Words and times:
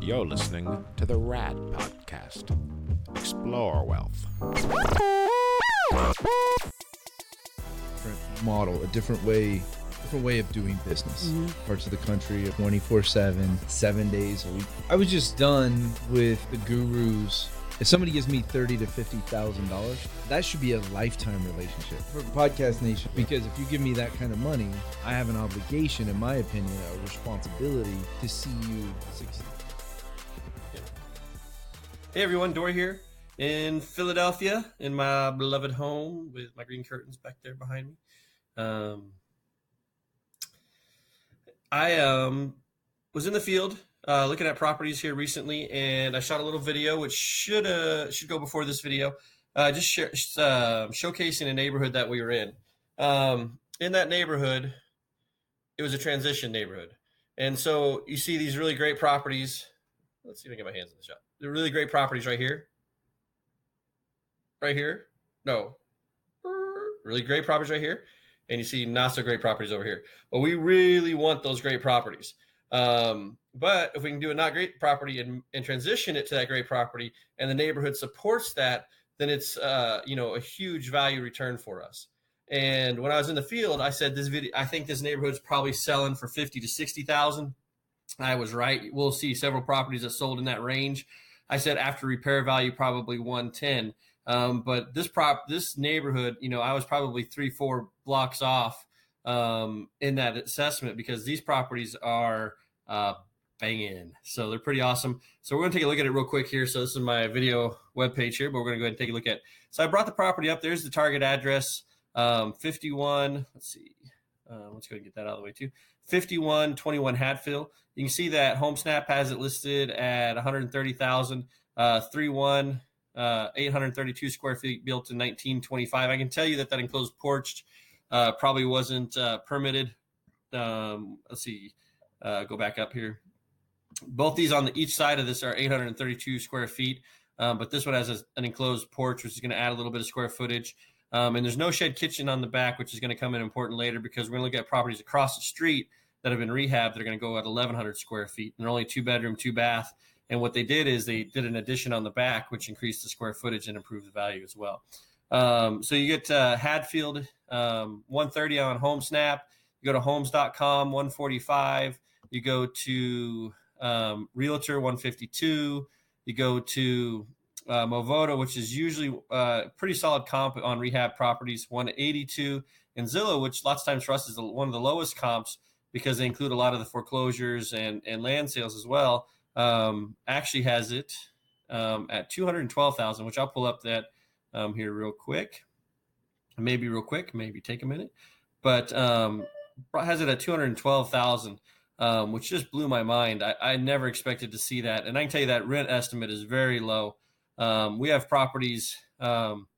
You're 0.00 0.26
listening 0.26 0.84
to 0.96 1.06
the 1.06 1.16
Rad 1.16 1.56
Podcast. 1.56 2.56
Explore 3.16 3.84
wealth. 3.84 4.26
different 7.94 8.44
model, 8.44 8.82
a 8.82 8.86
different 8.88 9.22
way, 9.24 9.62
different 10.02 10.24
way 10.24 10.38
of 10.38 10.50
doing 10.52 10.78
business. 10.86 11.28
Mm-hmm. 11.28 11.66
Parts 11.66 11.86
of 11.86 11.92
the 11.92 11.98
country, 11.98 12.44
24 12.56 13.02
7, 13.02 13.58
seven 13.68 14.10
days 14.10 14.44
a 14.44 14.52
week. 14.52 14.66
I 14.90 14.96
was 14.96 15.10
just 15.10 15.36
done 15.36 15.92
with 16.10 16.44
the 16.50 16.56
gurus. 16.58 17.48
If 17.82 17.88
somebody 17.88 18.12
gives 18.12 18.28
me 18.28 18.42
thirty 18.42 18.76
to 18.76 18.86
fifty 18.86 19.16
thousand 19.16 19.68
dollars, 19.68 19.98
that 20.28 20.44
should 20.44 20.60
be 20.60 20.74
a 20.74 20.80
lifetime 20.92 21.44
relationship 21.44 21.98
for 21.98 22.20
Podcast 22.20 22.80
Nation. 22.80 23.10
Because 23.16 23.44
if 23.44 23.58
you 23.58 23.64
give 23.64 23.80
me 23.80 23.92
that 23.94 24.14
kind 24.14 24.30
of 24.30 24.38
money, 24.38 24.68
I 25.04 25.14
have 25.14 25.28
an 25.28 25.36
obligation, 25.36 26.08
in 26.08 26.16
my 26.16 26.36
opinion, 26.36 26.72
a 26.94 26.98
responsibility 27.00 27.96
to 28.20 28.28
see 28.28 28.52
you 28.70 28.88
succeed. 29.12 29.44
Hey 32.14 32.22
everyone, 32.22 32.52
Dory 32.52 32.72
here 32.72 33.00
in 33.38 33.80
Philadelphia, 33.80 34.64
in 34.78 34.94
my 34.94 35.32
beloved 35.32 35.72
home 35.72 36.30
with 36.32 36.56
my 36.56 36.62
green 36.62 36.84
curtains 36.84 37.16
back 37.16 37.34
there 37.42 37.56
behind 37.56 37.88
me. 37.88 37.94
Um, 38.56 39.10
I 41.72 41.98
um, 41.98 42.54
was 43.12 43.26
in 43.26 43.32
the 43.32 43.40
field 43.40 43.76
uh, 44.08 44.26
looking 44.26 44.46
at 44.46 44.56
properties 44.56 45.00
here 45.00 45.14
recently, 45.14 45.70
and 45.70 46.16
I 46.16 46.20
shot 46.20 46.40
a 46.40 46.44
little 46.44 46.60
video, 46.60 46.98
which 47.00 47.12
should 47.12 47.66
uh, 47.66 48.10
should 48.10 48.28
go 48.28 48.38
before 48.38 48.64
this 48.64 48.80
video, 48.80 49.14
uh, 49.56 49.72
just 49.72 49.98
uh, 50.38 50.88
showcasing 50.90 51.46
a 51.46 51.54
neighborhood 51.54 51.92
that 51.94 52.08
we 52.08 52.20
were 52.20 52.30
in. 52.30 52.52
Um, 52.98 53.58
in 53.80 53.92
that 53.92 54.08
neighborhood, 54.08 54.72
it 55.78 55.82
was 55.82 55.94
a 55.94 55.98
transition 55.98 56.52
neighborhood, 56.52 56.94
and 57.38 57.58
so 57.58 58.02
you 58.06 58.16
see 58.16 58.36
these 58.36 58.56
really 58.56 58.74
great 58.74 58.98
properties. 58.98 59.66
Let's 60.24 60.42
see 60.42 60.48
if 60.48 60.52
I 60.52 60.56
can 60.56 60.64
get 60.64 60.72
my 60.72 60.78
hands 60.78 60.92
in 60.92 60.98
the 60.98 61.04
shot. 61.04 61.16
They're 61.40 61.50
really 61.50 61.70
great 61.70 61.90
properties 61.90 62.26
right 62.26 62.38
here. 62.38 62.68
Right 64.60 64.76
here. 64.76 65.06
No. 65.44 65.76
Really 67.04 67.22
great 67.22 67.44
properties 67.44 67.70
right 67.70 67.80
here. 67.80 68.04
And 68.48 68.58
you 68.58 68.64
see 68.64 68.86
not 68.86 69.08
so 69.08 69.22
great 69.22 69.40
properties 69.40 69.72
over 69.72 69.82
here. 69.82 70.04
But 70.30 70.38
we 70.38 70.54
really 70.54 71.14
want 71.14 71.42
those 71.42 71.60
great 71.60 71.82
properties. 71.82 72.34
Um, 72.72 73.36
but 73.54 73.92
if 73.94 74.02
we 74.02 74.10
can 74.10 74.18
do 74.18 74.30
a 74.30 74.34
not 74.34 74.54
great 74.54 74.80
property 74.80 75.20
and, 75.20 75.42
and 75.52 75.64
transition 75.64 76.16
it 76.16 76.26
to 76.28 76.34
that 76.34 76.48
great 76.48 76.66
property 76.66 77.12
and 77.38 77.50
the 77.50 77.54
neighborhood 77.54 77.96
supports 77.96 78.54
that, 78.54 78.86
then 79.18 79.28
it's 79.28 79.58
uh, 79.58 80.00
you 80.06 80.16
know 80.16 80.34
a 80.34 80.40
huge 80.40 80.90
value 80.90 81.22
return 81.22 81.58
for 81.58 81.82
us. 81.82 82.08
And 82.50 82.98
when 82.98 83.12
I 83.12 83.18
was 83.18 83.28
in 83.28 83.34
the 83.34 83.42
field, 83.42 83.80
I 83.80 83.90
said 83.90 84.14
this 84.14 84.28
video 84.28 84.50
I 84.56 84.64
think 84.64 84.86
this 84.86 85.02
neighborhood's 85.02 85.38
probably 85.38 85.72
selling 85.72 86.14
for 86.14 86.28
50 86.28 86.60
to 86.60 86.68
60,000. 86.68 87.54
I 88.18 88.34
was 88.34 88.52
right. 88.52 88.82
We'll 88.92 89.12
see 89.12 89.34
several 89.34 89.62
properties 89.62 90.02
that 90.02 90.10
sold 90.10 90.38
in 90.38 90.44
that 90.46 90.62
range. 90.62 91.06
I 91.48 91.58
said 91.58 91.76
after 91.76 92.06
repair 92.06 92.42
value, 92.42 92.72
probably 92.72 93.18
110. 93.18 93.94
Um, 94.26 94.62
but 94.62 94.94
this 94.94 95.08
prop, 95.08 95.48
this 95.48 95.76
neighborhood, 95.76 96.36
you 96.40 96.48
know, 96.48 96.60
I 96.60 96.72
was 96.72 96.84
probably 96.84 97.24
three, 97.24 97.50
four 97.50 97.88
blocks 98.04 98.40
off 98.40 98.86
um, 99.24 99.88
in 100.00 100.16
that 100.16 100.36
assessment 100.36 100.96
because 100.96 101.24
these 101.24 101.40
properties 101.40 101.94
are 102.02 102.54
uh, 102.88 103.14
banging. 103.60 104.12
So 104.24 104.50
they're 104.50 104.58
pretty 104.58 104.80
awesome. 104.80 105.20
So 105.42 105.56
we're 105.56 105.62
going 105.62 105.72
to 105.72 105.78
take 105.78 105.84
a 105.84 105.88
look 105.88 105.98
at 105.98 106.06
it 106.06 106.10
real 106.10 106.24
quick 106.24 106.48
here. 106.48 106.66
So 106.66 106.80
this 106.80 106.90
is 106.90 106.98
my 106.98 107.28
video 107.28 107.78
webpage 107.96 108.34
here, 108.34 108.50
but 108.50 108.58
we're 108.58 108.66
going 108.66 108.74
to 108.74 108.80
go 108.80 108.84
ahead 108.84 108.92
and 108.92 108.98
take 108.98 109.10
a 109.10 109.12
look 109.12 109.26
at. 109.26 109.40
So 109.70 109.82
I 109.82 109.86
brought 109.86 110.06
the 110.06 110.12
property 110.12 110.50
up. 110.50 110.60
There's 110.60 110.82
the 110.82 110.90
target 110.90 111.22
address, 111.22 111.84
um, 112.14 112.52
51. 112.52 113.46
Let's 113.54 113.72
see. 113.72 113.92
Uh, 114.50 114.70
let's 114.72 114.86
go 114.86 114.96
and 114.96 115.04
get 115.04 115.14
that 115.14 115.22
out 115.22 115.34
of 115.34 115.36
the 115.38 115.44
way 115.44 115.52
too. 115.52 115.70
5121 116.06 117.14
Hadfield. 117.14 117.68
You 117.94 118.04
can 118.04 118.10
see 118.10 118.28
that 118.30 118.56
HomeSnap 118.56 119.06
has 119.06 119.30
it 119.30 119.38
listed 119.38 119.90
at 119.90 120.34
130,000, 120.34 121.44
uh, 121.76 122.00
31, 122.12 122.80
uh, 123.14 123.48
832 123.54 124.30
square 124.30 124.56
feet 124.56 124.84
built 124.84 125.10
in 125.10 125.18
1925. 125.18 126.10
I 126.10 126.16
can 126.16 126.28
tell 126.28 126.44
you 126.44 126.56
that 126.56 126.70
that 126.70 126.80
enclosed 126.80 127.16
porch 127.18 127.64
uh, 128.12 128.32
probably 128.32 128.64
wasn't 128.64 129.16
uh, 129.16 129.38
permitted. 129.38 129.92
Um, 130.52 131.18
let's 131.28 131.42
see, 131.42 131.72
uh, 132.20 132.44
go 132.44 132.56
back 132.56 132.78
up 132.78 132.92
here. 132.92 133.20
Both 134.06 134.36
these 134.36 134.52
on 134.52 134.66
the 134.66 134.78
each 134.78 134.94
side 134.94 135.18
of 135.18 135.26
this 135.26 135.42
are 135.42 135.56
832 135.56 136.38
square 136.38 136.68
feet, 136.68 137.00
um, 137.38 137.58
but 137.58 137.70
this 137.70 137.84
one 137.84 137.94
has 137.94 138.10
a, 138.10 138.18
an 138.36 138.44
enclosed 138.44 138.90
porch, 138.90 139.24
which 139.24 139.32
is 139.32 139.40
going 139.40 139.50
to 139.50 139.56
add 139.56 139.72
a 139.72 139.74
little 139.74 139.90
bit 139.90 140.00
of 140.00 140.06
square 140.06 140.28
footage. 140.28 140.76
Um, 141.12 141.36
and 141.36 141.44
there's 141.44 141.58
no 141.58 141.70
shed 141.70 141.96
kitchen 141.96 142.28
on 142.28 142.40
the 142.40 142.46
back, 142.46 142.78
which 142.78 142.94
is 142.94 143.00
going 143.00 143.10
to 143.10 143.16
come 143.16 143.34
in 143.34 143.42
important 143.42 143.78
later 143.78 144.00
because 144.00 144.28
we're 144.28 144.38
going 144.38 144.50
to 144.50 144.56
look 144.56 144.64
at 144.64 144.68
properties 144.68 145.00
across 145.00 145.36
the 145.36 145.42
street 145.42 145.88
that 146.22 146.30
have 146.30 146.38
been 146.38 146.48
rehabbed. 146.48 146.94
They're 146.94 147.04
going 147.04 147.18
to 147.18 147.20
go 147.20 147.36
at 147.36 147.44
1,100 147.44 147.98
square 147.98 148.26
feet. 148.28 148.54
And 148.56 148.64
they're 148.64 148.70
only 148.70 148.86
two 148.86 149.02
bedroom, 149.02 149.36
two 149.36 149.52
bath. 149.52 149.92
And 150.30 150.40
what 150.40 150.54
they 150.54 150.62
did 150.62 150.86
is 150.86 151.04
they 151.04 151.24
did 151.24 151.44
an 151.44 151.56
addition 151.56 151.92
on 151.92 152.04
the 152.04 152.10
back, 152.10 152.50
which 152.50 152.70
increased 152.70 153.02
the 153.02 153.10
square 153.10 153.34
footage 153.34 153.68
and 153.68 153.76
improved 153.76 154.06
the 154.06 154.10
value 154.10 154.42
as 154.42 154.56
well. 154.56 154.82
Um, 155.32 155.82
so 155.82 155.94
you 155.94 156.06
get 156.06 156.30
uh, 156.30 156.56
Hadfield 156.56 157.26
um, 157.50 158.04
130 158.06 158.58
on 158.60 158.78
HomeSnap. 158.78 159.40
You 159.80 159.86
go 159.86 159.92
to 159.94 160.00
homes.com 160.00 160.92
145. 160.92 161.98
You 162.30 162.40
go 162.40 162.66
to 162.66 163.54
um, 163.80 164.28
Realtor 164.34 164.78
152. 164.80 165.86
You 166.26 166.34
go 166.34 166.60
to 166.60 167.26
uh, 167.68 167.86
Movoto, 167.86 168.38
which 168.38 168.56
is 168.56 168.76
usually 168.76 169.18
uh, 169.30 169.64
pretty 169.76 169.94
solid 169.94 170.26
comp 170.26 170.56
on 170.58 170.78
rehab 170.78 171.16
properties, 171.16 171.66
182. 171.68 172.62
And 172.96 173.06
Zillow, 173.06 173.40
which 173.40 173.64
lots 173.64 173.82
of 173.82 173.86
times 173.86 174.04
for 174.04 174.12
us 174.12 174.28
is 174.28 174.36
the, 174.36 174.44
one 174.44 174.68
of 174.68 174.72
the 174.72 174.80
lowest 174.80 175.16
comps 175.16 175.58
because 175.92 176.18
they 176.18 176.26
include 176.26 176.52
a 176.52 176.56
lot 176.56 176.74
of 176.74 176.78
the 176.78 176.84
foreclosures 176.84 177.72
and, 177.72 178.02
and 178.06 178.22
land 178.22 178.50
sales 178.50 178.76
as 178.76 178.86
well, 178.86 179.26
um, 179.56 180.14
actually 180.26 180.62
has 180.62 180.92
it 180.92 181.12
um, 181.70 182.06
at 182.10 182.30
212,000, 182.30 183.24
which 183.24 183.38
I'll 183.38 183.48
pull 183.48 183.66
up 183.66 183.82
that 183.82 184.06
um, 184.54 184.74
here 184.74 184.92
real 184.92 185.12
quick. 185.12 185.62
Maybe 186.58 186.88
real 186.88 187.02
quick, 187.02 187.34
maybe 187.34 187.60
take 187.60 187.82
a 187.82 187.86
minute, 187.86 188.12
but 188.62 188.92
um, 188.92 189.46
has 189.94 190.20
it 190.20 190.28
at 190.28 190.40
212,000. 190.40 191.60
Um, 191.98 192.32
which 192.32 192.48
just 192.48 192.72
blew 192.72 192.88
my 192.88 193.04
mind. 193.04 193.44
I, 193.44 193.54
I 193.62 193.76
never 193.76 194.08
expected 194.08 194.50
to 194.52 194.58
see 194.58 194.80
that, 194.80 195.06
and 195.06 195.16
I 195.16 195.20
can 195.20 195.30
tell 195.30 195.40
you 195.42 195.46
that 195.48 195.68
rent 195.68 195.88
estimate 195.88 196.30
is 196.30 196.42
very 196.42 196.80
low. 196.80 197.14
Um, 197.58 198.00
we 198.00 198.08
have 198.08 198.28
properties 198.28 198.96
um, 199.20 199.68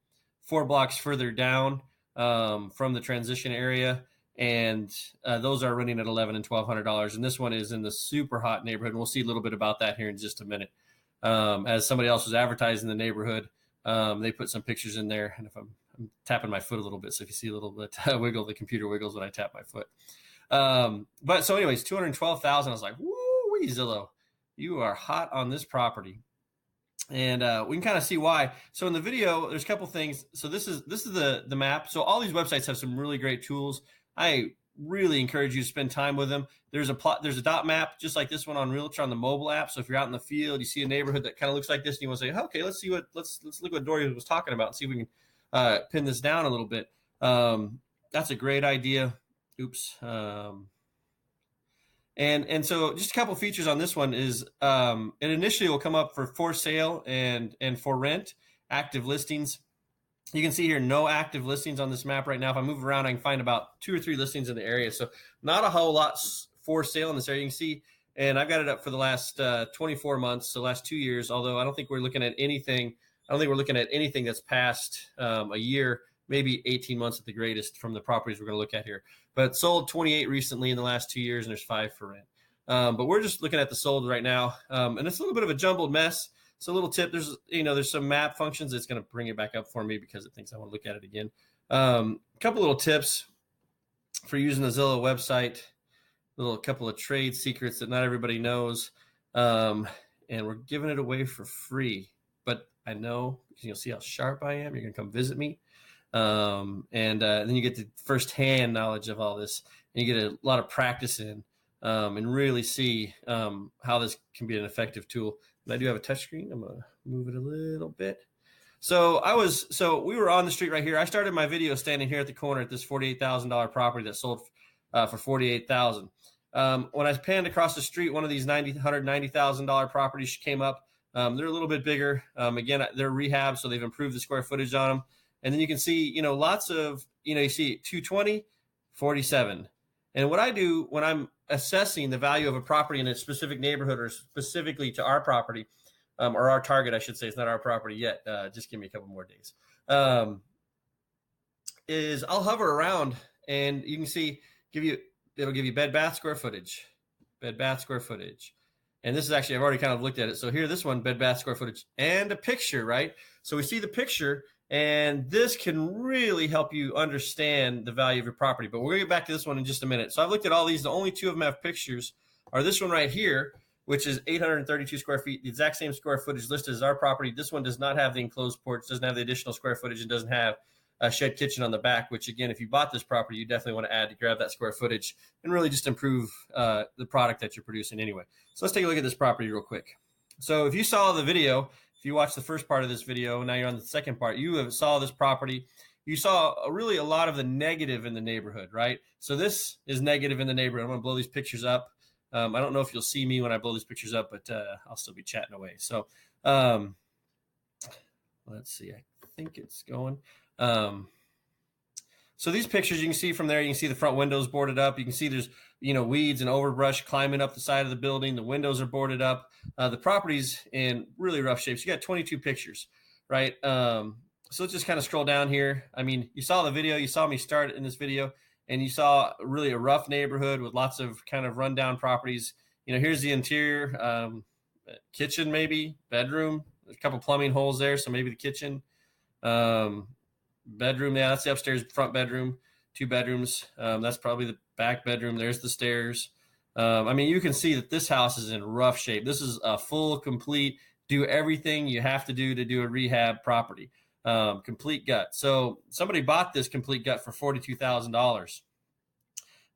four 0.44 0.64
blocks 0.64 0.96
further 0.96 1.30
down 1.30 1.82
um, 2.16 2.70
from 2.70 2.92
the 2.92 3.00
transition 3.00 3.52
area, 3.52 4.04
and 4.36 4.90
uh, 5.24 5.38
those 5.38 5.62
are 5.62 5.74
running 5.74 6.00
at 6.00 6.06
eleven 6.06 6.36
and 6.36 6.44
twelve 6.44 6.66
hundred 6.66 6.84
dollars. 6.84 7.14
And 7.14 7.24
this 7.24 7.38
one 7.38 7.52
is 7.52 7.72
in 7.72 7.82
the 7.82 7.90
super 7.90 8.40
hot 8.40 8.64
neighborhood. 8.64 8.92
And 8.92 8.98
we'll 8.98 9.06
see 9.06 9.20
a 9.20 9.24
little 9.24 9.42
bit 9.42 9.52
about 9.52 9.80
that 9.80 9.96
here 9.96 10.08
in 10.08 10.16
just 10.16 10.40
a 10.40 10.44
minute. 10.44 10.70
Um, 11.22 11.66
as 11.66 11.86
somebody 11.86 12.08
else 12.08 12.26
was 12.26 12.34
advertising 12.34 12.88
the 12.88 12.94
neighborhood, 12.94 13.48
um, 13.84 14.20
they 14.20 14.32
put 14.32 14.48
some 14.48 14.62
pictures 14.62 14.96
in 14.96 15.08
there, 15.08 15.34
and 15.36 15.46
if 15.46 15.56
I'm, 15.56 15.70
I'm, 15.98 16.10
tapping 16.24 16.50
my 16.50 16.60
foot 16.60 16.78
a 16.78 16.82
little 16.82 16.98
bit, 16.98 17.12
so 17.12 17.22
if 17.22 17.28
you 17.28 17.34
see 17.34 17.48
a 17.48 17.52
little 17.52 17.70
bit 17.70 17.96
uh, 18.06 18.18
wiggle, 18.18 18.44
the 18.44 18.54
computer 18.54 18.88
wiggles 18.88 19.14
when 19.14 19.24
I 19.24 19.30
tap 19.30 19.52
my 19.54 19.62
foot. 19.62 19.88
Um, 20.50 21.06
but 21.22 21.44
so, 21.44 21.56
anyways, 21.56 21.84
two 21.84 21.94
hundred 21.94 22.14
twelve 22.14 22.42
thousand. 22.42 22.70
I 22.70 22.74
was 22.74 22.82
like, 22.82 22.98
"Woo, 22.98 23.14
Zillow, 23.66 24.08
you 24.56 24.80
are 24.80 24.94
hot 24.94 25.32
on 25.32 25.50
this 25.50 25.64
property." 25.64 26.20
and 27.10 27.42
uh, 27.42 27.64
we 27.68 27.76
can 27.76 27.82
kind 27.82 27.98
of 27.98 28.02
see 28.02 28.16
why. 28.16 28.52
So 28.72 28.86
in 28.86 28.92
the 28.92 29.00
video, 29.00 29.50
there's 29.50 29.62
a 29.62 29.66
couple 29.66 29.86
things. 29.86 30.24
So 30.32 30.48
this 30.48 30.66
is 30.68 30.82
this 30.84 31.06
is 31.06 31.12
the 31.12 31.44
the 31.46 31.56
map. 31.56 31.88
So 31.88 32.02
all 32.02 32.20
these 32.20 32.32
websites 32.32 32.66
have 32.66 32.76
some 32.76 32.98
really 32.98 33.18
great 33.18 33.42
tools. 33.42 33.82
I 34.16 34.52
really 34.78 35.20
encourage 35.20 35.54
you 35.54 35.62
to 35.62 35.68
spend 35.68 35.90
time 35.90 36.16
with 36.16 36.28
them. 36.28 36.46
There's 36.70 36.88
a 36.88 36.94
plot. 36.94 37.22
There's 37.22 37.38
a 37.38 37.42
dot 37.42 37.66
map 37.66 37.98
just 37.98 38.16
like 38.16 38.28
this 38.28 38.46
one 38.46 38.56
on 38.56 38.70
Realtor 38.70 39.02
on 39.02 39.10
the 39.10 39.16
mobile 39.16 39.50
app. 39.50 39.70
So 39.70 39.80
if 39.80 39.88
you're 39.88 39.98
out 39.98 40.06
in 40.06 40.12
the 40.12 40.18
field, 40.18 40.60
you 40.60 40.66
see 40.66 40.82
a 40.82 40.88
neighborhood 40.88 41.22
that 41.24 41.36
kind 41.36 41.48
of 41.48 41.54
looks 41.54 41.68
like 41.68 41.84
this, 41.84 41.96
and 41.96 42.02
you 42.02 42.08
want 42.08 42.20
to 42.20 42.26
say, 42.26 42.32
okay, 42.32 42.62
let's 42.62 42.80
see 42.80 42.90
what 42.90 43.06
let's 43.14 43.40
let's 43.44 43.62
look 43.62 43.72
what 43.72 43.84
Dory 43.84 44.12
was 44.12 44.24
talking 44.24 44.54
about 44.54 44.68
and 44.68 44.76
see 44.76 44.84
if 44.84 44.90
we 44.90 44.96
can 44.96 45.08
uh, 45.52 45.78
pin 45.90 46.04
this 46.04 46.20
down 46.20 46.44
a 46.44 46.50
little 46.50 46.66
bit. 46.66 46.88
Um, 47.20 47.80
that's 48.12 48.30
a 48.30 48.34
great 48.34 48.64
idea. 48.64 49.16
Oops. 49.60 49.96
Um, 50.02 50.68
and 52.16 52.46
and 52.48 52.64
so 52.64 52.94
just 52.94 53.10
a 53.10 53.14
couple 53.14 53.34
features 53.34 53.66
on 53.66 53.78
this 53.78 53.96
one 53.96 54.14
is 54.14 54.44
um, 54.60 55.12
it 55.20 55.30
initially 55.30 55.68
will 55.68 55.78
come 55.78 55.94
up 55.94 56.14
for 56.14 56.26
for 56.26 56.54
sale 56.54 57.02
and 57.06 57.56
and 57.60 57.78
for 57.78 57.96
rent 57.96 58.34
active 58.70 59.06
listings. 59.06 59.58
You 60.32 60.42
can 60.42 60.52
see 60.52 60.66
here 60.66 60.80
no 60.80 61.06
active 61.06 61.46
listings 61.46 61.78
on 61.78 61.90
this 61.90 62.04
map 62.04 62.26
right 62.26 62.40
now. 62.40 62.50
If 62.50 62.56
I 62.56 62.62
move 62.62 62.84
around, 62.84 63.06
I 63.06 63.12
can 63.12 63.20
find 63.20 63.40
about 63.40 63.80
two 63.80 63.94
or 63.94 63.98
three 63.98 64.16
listings 64.16 64.48
in 64.48 64.56
the 64.56 64.64
area. 64.64 64.90
So 64.90 65.10
not 65.42 65.64
a 65.64 65.70
whole 65.70 65.92
lot 65.92 66.18
for 66.62 66.82
sale 66.82 67.10
in 67.10 67.16
this 67.16 67.28
area. 67.28 67.42
You 67.42 67.48
can 67.48 67.54
see, 67.54 67.82
and 68.16 68.38
I've 68.38 68.48
got 68.48 68.60
it 68.60 68.68
up 68.68 68.82
for 68.82 68.90
the 68.90 68.96
last 68.96 69.38
uh, 69.38 69.66
24 69.74 70.18
months, 70.18 70.52
the 70.52 70.60
last 70.60 70.84
two 70.84 70.96
years. 70.96 71.30
Although 71.30 71.58
I 71.58 71.64
don't 71.64 71.74
think 71.74 71.90
we're 71.90 72.00
looking 72.00 72.22
at 72.22 72.34
anything. 72.38 72.94
I 73.28 73.32
don't 73.32 73.38
think 73.38 73.48
we're 73.48 73.56
looking 73.56 73.76
at 73.76 73.88
anything 73.92 74.24
that's 74.24 74.40
past 74.40 75.10
um, 75.18 75.52
a 75.52 75.56
year, 75.56 76.02
maybe 76.28 76.62
18 76.66 76.98
months 76.98 77.18
at 77.18 77.26
the 77.26 77.32
greatest 77.32 77.78
from 77.78 77.94
the 77.94 78.00
properties 78.00 78.38
we're 78.38 78.46
going 78.46 78.56
to 78.56 78.60
look 78.60 78.74
at 78.74 78.84
here 78.84 79.02
but 79.34 79.56
sold 79.56 79.88
28 79.88 80.28
recently 80.28 80.70
in 80.70 80.76
the 80.76 80.82
last 80.82 81.10
two 81.10 81.20
years, 81.20 81.46
and 81.46 81.50
there's 81.50 81.62
five 81.62 81.92
for 81.94 82.08
rent. 82.08 82.24
Um, 82.66 82.96
but 82.96 83.06
we're 83.06 83.20
just 83.20 83.42
looking 83.42 83.58
at 83.58 83.68
the 83.68 83.74
sold 83.74 84.08
right 84.08 84.22
now, 84.22 84.54
um, 84.70 84.98
and 84.98 85.06
it's 85.06 85.18
a 85.18 85.22
little 85.22 85.34
bit 85.34 85.42
of 85.42 85.50
a 85.50 85.54
jumbled 85.54 85.92
mess. 85.92 86.30
So 86.58 86.72
a 86.72 86.74
little 86.74 86.88
tip: 86.88 87.12
there's 87.12 87.36
you 87.48 87.62
know 87.62 87.74
there's 87.74 87.90
some 87.90 88.08
map 88.08 88.36
functions 88.36 88.72
that's 88.72 88.86
going 88.86 89.02
to 89.02 89.08
bring 89.10 89.28
it 89.28 89.36
back 89.36 89.54
up 89.54 89.68
for 89.70 89.84
me 89.84 89.98
because 89.98 90.24
it 90.26 90.32
thinks 90.32 90.52
I 90.52 90.56
want 90.56 90.70
to 90.70 90.72
look 90.72 90.86
at 90.86 90.96
it 90.96 91.04
again. 91.04 91.30
Um, 91.70 92.20
a 92.36 92.38
couple 92.38 92.60
little 92.60 92.76
tips 92.76 93.26
for 94.26 94.38
using 94.38 94.62
the 94.62 94.70
Zillow 94.70 95.00
website. 95.00 95.62
A 96.36 96.42
little 96.42 96.56
couple 96.56 96.88
of 96.88 96.96
trade 96.96 97.36
secrets 97.36 97.78
that 97.78 97.88
not 97.88 98.02
everybody 98.02 98.38
knows. 98.38 98.90
um, 99.34 99.88
and 100.28 100.46
we're 100.46 100.54
giving 100.54 100.90
it 100.90 100.98
away 100.98 101.24
for 101.24 101.44
free. 101.44 102.10
But 102.44 102.68
I 102.86 102.94
know 102.94 103.40
because 103.48 103.64
you'll 103.64 103.76
see 103.76 103.90
how 103.90 103.98
sharp 103.98 104.42
I 104.42 104.54
am. 104.54 104.74
You're 104.74 104.82
gonna 104.82 104.94
come 104.94 105.10
visit 105.10 105.38
me, 105.38 105.58
um, 106.12 106.86
and 106.92 107.22
uh, 107.22 107.44
then 107.44 107.54
you 107.56 107.62
get 107.62 107.76
the 107.76 107.86
firsthand 108.04 108.72
knowledge 108.72 109.08
of 109.08 109.20
all 109.20 109.36
this, 109.36 109.62
and 109.94 110.06
you 110.06 110.14
get 110.14 110.22
a 110.22 110.38
lot 110.42 110.58
of 110.58 110.68
practice 110.68 111.20
in, 111.20 111.44
um, 111.82 112.16
and 112.16 112.32
really 112.32 112.62
see 112.62 113.14
um, 113.26 113.70
how 113.82 113.98
this 113.98 114.16
can 114.34 114.46
be 114.46 114.58
an 114.58 114.64
effective 114.64 115.08
tool. 115.08 115.36
I 115.70 115.76
do 115.76 115.86
have 115.86 115.96
a 115.96 116.00
touchscreen. 116.00 116.52
I'm 116.52 116.60
gonna 116.60 116.84
move 117.06 117.28
it 117.28 117.34
a 117.34 117.40
little 117.40 117.90
bit. 117.90 118.20
So 118.80 119.18
I 119.18 119.34
was 119.34 119.66
so 119.74 120.02
we 120.02 120.16
were 120.16 120.28
on 120.28 120.44
the 120.44 120.50
street 120.50 120.70
right 120.70 120.84
here. 120.84 120.98
I 120.98 121.04
started 121.06 121.32
my 121.32 121.46
video 121.46 121.74
standing 121.74 122.08
here 122.08 122.20
at 122.20 122.26
the 122.26 122.34
corner 122.34 122.60
at 122.60 122.70
this 122.70 122.84
forty-eight 122.84 123.18
thousand 123.18 123.50
dollar 123.50 123.68
property 123.68 124.04
that 124.04 124.16
sold 124.16 124.42
uh, 124.92 125.06
for 125.06 125.16
forty-eight 125.16 125.66
thousand. 125.66 126.10
Um, 126.52 126.90
when 126.92 127.06
I 127.06 127.12
panned 127.14 127.46
across 127.46 127.74
the 127.74 127.82
street, 127.82 128.12
one 128.12 128.24
of 128.24 128.30
these 128.30 128.46
ninety 128.46 128.72
hundred 128.72 129.04
ninety 129.04 129.28
thousand 129.28 129.66
dollar 129.66 129.86
properties 129.86 130.36
came 130.36 130.60
up. 130.60 130.84
Um, 131.14 131.36
they're 131.36 131.46
a 131.46 131.50
little 131.50 131.68
bit 131.68 131.84
bigger. 131.84 132.22
Um, 132.36 132.58
again, 132.58 132.86
they're 132.96 133.10
rehab, 133.10 133.58
so 133.58 133.68
they've 133.68 133.82
improved 133.82 134.14
the 134.14 134.20
square 134.20 134.42
footage 134.42 134.74
on 134.74 134.88
them. 134.88 135.02
And 135.42 135.52
then 135.52 135.60
you 135.60 135.66
can 135.66 135.78
see, 135.78 136.08
you 136.08 136.22
know, 136.22 136.34
lots 136.34 136.70
of, 136.70 137.06
you 137.22 137.34
know, 137.34 137.42
you 137.42 137.48
see 137.48 137.76
220, 137.84 138.44
47. 138.94 139.68
And 140.14 140.30
what 140.30 140.38
I 140.38 140.50
do 140.50 140.86
when 140.90 141.02
I'm 141.02 141.28
assessing 141.48 142.10
the 142.10 142.18
value 142.18 142.48
of 142.48 142.54
a 142.54 142.60
property 142.60 143.00
in 143.00 143.08
a 143.08 143.14
specific 143.14 143.60
neighborhood 143.60 143.98
or 143.98 144.08
specifically 144.08 144.92
to 144.92 145.04
our 145.04 145.20
property, 145.20 145.66
um, 146.18 146.36
or 146.36 146.50
our 146.50 146.60
target, 146.60 146.94
I 146.94 146.98
should 146.98 147.16
say, 147.16 147.26
it's 147.26 147.36
not 147.36 147.48
our 147.48 147.58
property 147.58 147.96
yet. 147.96 148.20
Uh, 148.26 148.48
just 148.48 148.70
give 148.70 148.78
me 148.78 148.86
a 148.86 148.90
couple 148.90 149.08
more 149.08 149.24
days. 149.24 149.54
Um, 149.88 150.42
is 151.88 152.24
I'll 152.24 152.42
hover 152.42 152.70
around 152.70 153.16
and 153.48 153.82
you 153.84 153.96
can 153.96 154.06
see, 154.06 154.40
give 154.72 154.84
you, 154.84 154.98
it'll 155.36 155.52
give 155.52 155.64
you 155.64 155.74
bed 155.74 155.92
bath 155.92 156.16
square 156.16 156.36
footage, 156.36 156.86
bed 157.40 157.58
bath 157.58 157.80
square 157.80 158.00
footage. 158.00 158.54
And 159.02 159.14
this 159.14 159.26
is 159.26 159.32
actually, 159.32 159.56
I've 159.56 159.62
already 159.62 159.78
kind 159.78 159.92
of 159.92 160.00
looked 160.00 160.18
at 160.18 160.30
it. 160.30 160.36
So 160.36 160.50
here, 160.50 160.66
this 160.66 160.84
one, 160.84 161.02
bed 161.02 161.18
bath 161.18 161.38
square 161.38 161.56
footage 161.56 161.84
and 161.98 162.32
a 162.32 162.36
picture, 162.36 162.86
right? 162.86 163.12
So 163.42 163.56
we 163.56 163.62
see 163.62 163.78
the 163.78 163.88
picture 163.88 164.44
and 164.74 165.30
this 165.30 165.56
can 165.56 166.02
really 166.02 166.48
help 166.48 166.74
you 166.74 166.96
understand 166.96 167.84
the 167.84 167.92
value 167.92 168.18
of 168.18 168.24
your 168.24 168.34
property. 168.34 168.66
But 168.66 168.80
to 168.80 168.98
get 168.98 169.08
back 169.08 169.24
to 169.26 169.32
this 169.32 169.46
one 169.46 169.56
in 169.56 169.64
just 169.64 169.84
a 169.84 169.86
minute. 169.86 170.12
So 170.12 170.20
I've 170.20 170.30
looked 170.30 170.46
at 170.46 170.50
all 170.50 170.66
these. 170.66 170.82
The 170.82 170.90
only 170.90 171.12
two 171.12 171.28
of 171.28 171.34
them 171.34 171.42
have 171.42 171.62
pictures 171.62 172.12
are 172.52 172.60
this 172.60 172.80
one 172.80 172.90
right 172.90 173.08
here, 173.08 173.52
which 173.84 174.04
is 174.04 174.20
832 174.26 174.98
square 174.98 175.20
feet, 175.20 175.44
the 175.44 175.48
exact 175.48 175.76
same 175.76 175.92
square 175.92 176.18
footage 176.18 176.50
listed 176.50 176.74
as 176.74 176.82
our 176.82 176.96
property. 176.96 177.30
This 177.30 177.52
one 177.52 177.62
does 177.62 177.78
not 177.78 177.96
have 177.96 178.14
the 178.14 178.20
enclosed 178.20 178.64
porch, 178.64 178.82
doesn't 178.88 179.04
have 179.04 179.14
the 179.14 179.20
additional 179.20 179.54
square 179.54 179.76
footage, 179.76 180.00
and 180.00 180.10
doesn't 180.10 180.32
have 180.32 180.56
a 181.00 181.08
shed 181.08 181.36
kitchen 181.36 181.62
on 181.62 181.70
the 181.70 181.78
back. 181.78 182.10
Which 182.10 182.26
again, 182.26 182.50
if 182.50 182.58
you 182.58 182.66
bought 182.66 182.90
this 182.90 183.04
property, 183.04 183.38
you 183.38 183.46
definitely 183.46 183.74
want 183.74 183.86
to 183.86 183.94
add 183.94 184.08
to 184.08 184.16
grab 184.16 184.40
that 184.40 184.50
square 184.50 184.72
footage 184.72 185.14
and 185.44 185.52
really 185.52 185.70
just 185.70 185.86
improve 185.86 186.28
uh, 186.52 186.82
the 186.98 187.06
product 187.06 187.40
that 187.42 187.54
you're 187.54 187.62
producing 187.62 188.00
anyway. 188.00 188.24
So 188.54 188.66
let's 188.66 188.72
take 188.74 188.84
a 188.84 188.88
look 188.88 188.98
at 188.98 189.04
this 189.04 189.14
property 189.14 189.52
real 189.52 189.62
quick. 189.62 189.86
So 190.40 190.66
if 190.66 190.74
you 190.74 190.82
saw 190.82 191.12
the 191.12 191.22
video, 191.22 191.70
if 192.04 192.08
you 192.08 192.14
watched 192.14 192.34
the 192.34 192.42
first 192.42 192.68
part 192.68 192.84
of 192.84 192.90
this 192.90 193.00
video, 193.00 193.42
now 193.42 193.54
you're 193.54 193.66
on 193.66 193.76
the 193.76 193.80
second 193.80 194.18
part. 194.18 194.36
You 194.36 194.56
have 194.56 194.74
saw 194.74 194.98
this 194.98 195.10
property. 195.10 195.64
You 196.04 196.16
saw 196.16 196.54
a, 196.62 196.70
really 196.70 196.98
a 196.98 197.02
lot 197.02 197.30
of 197.30 197.36
the 197.36 197.42
negative 197.42 198.04
in 198.04 198.12
the 198.12 198.20
neighborhood, 198.20 198.68
right? 198.74 198.98
So 199.20 199.36
this 199.36 199.78
is 199.86 200.02
negative 200.02 200.38
in 200.38 200.46
the 200.46 200.52
neighborhood. 200.52 200.82
I'm 200.82 200.88
going 200.88 200.98
to 200.98 201.02
blow 201.02 201.16
these 201.16 201.26
pictures 201.26 201.64
up. 201.64 201.88
Um, 202.30 202.54
I 202.54 202.60
don't 202.60 202.74
know 202.74 202.82
if 202.82 202.92
you'll 202.92 203.00
see 203.00 203.24
me 203.24 203.40
when 203.40 203.52
I 203.52 203.56
blow 203.56 203.72
these 203.72 203.84
pictures 203.84 204.12
up, 204.12 204.30
but 204.30 204.50
uh, 204.54 204.76
I'll 204.86 204.98
still 204.98 205.14
be 205.14 205.22
chatting 205.22 205.54
away. 205.54 205.76
So 205.78 206.08
um, 206.44 206.94
let's 208.46 208.70
see. 208.70 208.92
I 208.92 209.02
think 209.34 209.56
it's 209.56 209.82
going. 209.82 210.18
Um, 210.58 211.08
so 212.36 212.50
these 212.50 212.66
pictures 212.66 213.00
you 213.00 213.06
can 213.06 213.14
see 213.14 213.32
from 213.32 213.46
there, 213.46 213.60
you 213.60 213.68
can 213.68 213.74
see 213.74 213.86
the 213.86 213.94
front 213.94 214.16
windows 214.16 214.46
boarded 214.46 214.78
up. 214.78 214.98
You 214.98 215.04
can 215.04 215.12
see 215.12 215.28
there's 215.28 215.48
you 215.80 215.94
know 215.94 216.02
weeds 216.02 216.40
and 216.40 216.50
overbrush 216.50 217.04
climbing 217.04 217.40
up 217.40 217.54
the 217.54 217.60
side 217.60 217.84
of 217.84 217.90
the 217.90 217.96
building. 217.96 218.36
The 218.36 218.42
windows 218.42 218.80
are 218.80 218.86
boarded 218.86 219.22
up. 219.22 219.50
Uh, 219.78 219.88
the 219.88 219.96
property's 219.96 220.60
in 220.72 221.06
really 221.18 221.42
rough 221.42 221.60
shape. 221.60 221.78
So 221.78 221.84
you 221.86 221.92
got 221.92 222.02
22 222.02 222.38
pictures, 222.38 222.88
right? 223.28 223.54
Um, 223.64 224.16
so 224.50 224.62
let's 224.62 224.72
just 224.72 224.86
kind 224.86 224.98
of 224.98 225.04
scroll 225.04 225.24
down 225.24 225.48
here. 225.48 225.84
I 225.94 226.02
mean, 226.02 226.30
you 226.34 226.42
saw 226.42 226.62
the 226.62 226.70
video, 226.70 226.96
you 226.96 227.08
saw 227.08 227.26
me 227.26 227.36
start 227.36 227.72
in 227.72 227.82
this 227.82 227.96
video 227.96 228.32
and 228.68 228.82
you 228.82 228.88
saw 228.88 229.32
really 229.40 229.70
a 229.70 229.78
rough 229.78 230.08
neighborhood 230.08 230.60
with 230.60 230.74
lots 230.74 231.00
of 231.00 231.24
kind 231.26 231.44
of 231.44 231.56
rundown 231.56 231.96
properties. 231.96 232.54
You 232.86 232.94
know, 232.94 233.00
here's 233.00 233.20
the 233.20 233.32
interior 233.32 234.00
um, 234.00 234.44
kitchen, 235.12 235.50
maybe 235.50 235.96
bedroom, 236.10 236.64
a 236.88 236.94
couple 236.94 237.18
plumbing 237.18 237.52
holes 237.52 237.78
there, 237.78 237.96
so 237.96 238.10
maybe 238.10 238.30
the 238.30 238.36
kitchen, 238.36 238.82
um, 239.42 240.08
bedroom. 240.66 241.16
Yeah, 241.16 241.30
that's 241.30 241.44
the 241.44 241.52
upstairs 241.52 241.84
front 241.92 242.12
bedroom, 242.12 242.58
two 242.94 243.06
bedrooms. 243.06 243.64
Um, 243.78 244.02
that's 244.02 244.18
probably 244.18 244.46
the 244.46 244.58
back 244.76 245.04
bedroom. 245.04 245.36
There's 245.36 245.60
the 245.60 245.68
stairs. 245.68 246.30
Um, 246.76 247.06
I 247.06 247.14
mean, 247.14 247.28
you 247.28 247.40
can 247.40 247.52
see 247.52 247.74
that 247.74 247.90
this 247.90 248.08
house 248.08 248.36
is 248.36 248.50
in 248.50 248.64
rough 248.64 248.98
shape. 248.98 249.24
This 249.24 249.40
is 249.40 249.60
a 249.62 249.78
full, 249.78 250.18
complete, 250.18 250.78
do 251.08 251.24
everything 251.24 251.86
you 251.86 252.00
have 252.00 252.24
to 252.24 252.32
do 252.32 252.54
to 252.54 252.64
do 252.64 252.82
a 252.82 252.88
rehab 252.88 253.42
property 253.44 253.90
um, 254.24 254.62
complete 254.62 255.06
gut. 255.06 255.34
So 255.34 255.80
somebody 255.90 256.20
bought 256.20 256.52
this 256.52 256.68
complete 256.68 257.04
gut 257.04 257.24
for 257.24 257.32
forty 257.32 257.60
two 257.60 257.76
thousand 257.76 258.12
dollars. 258.12 258.62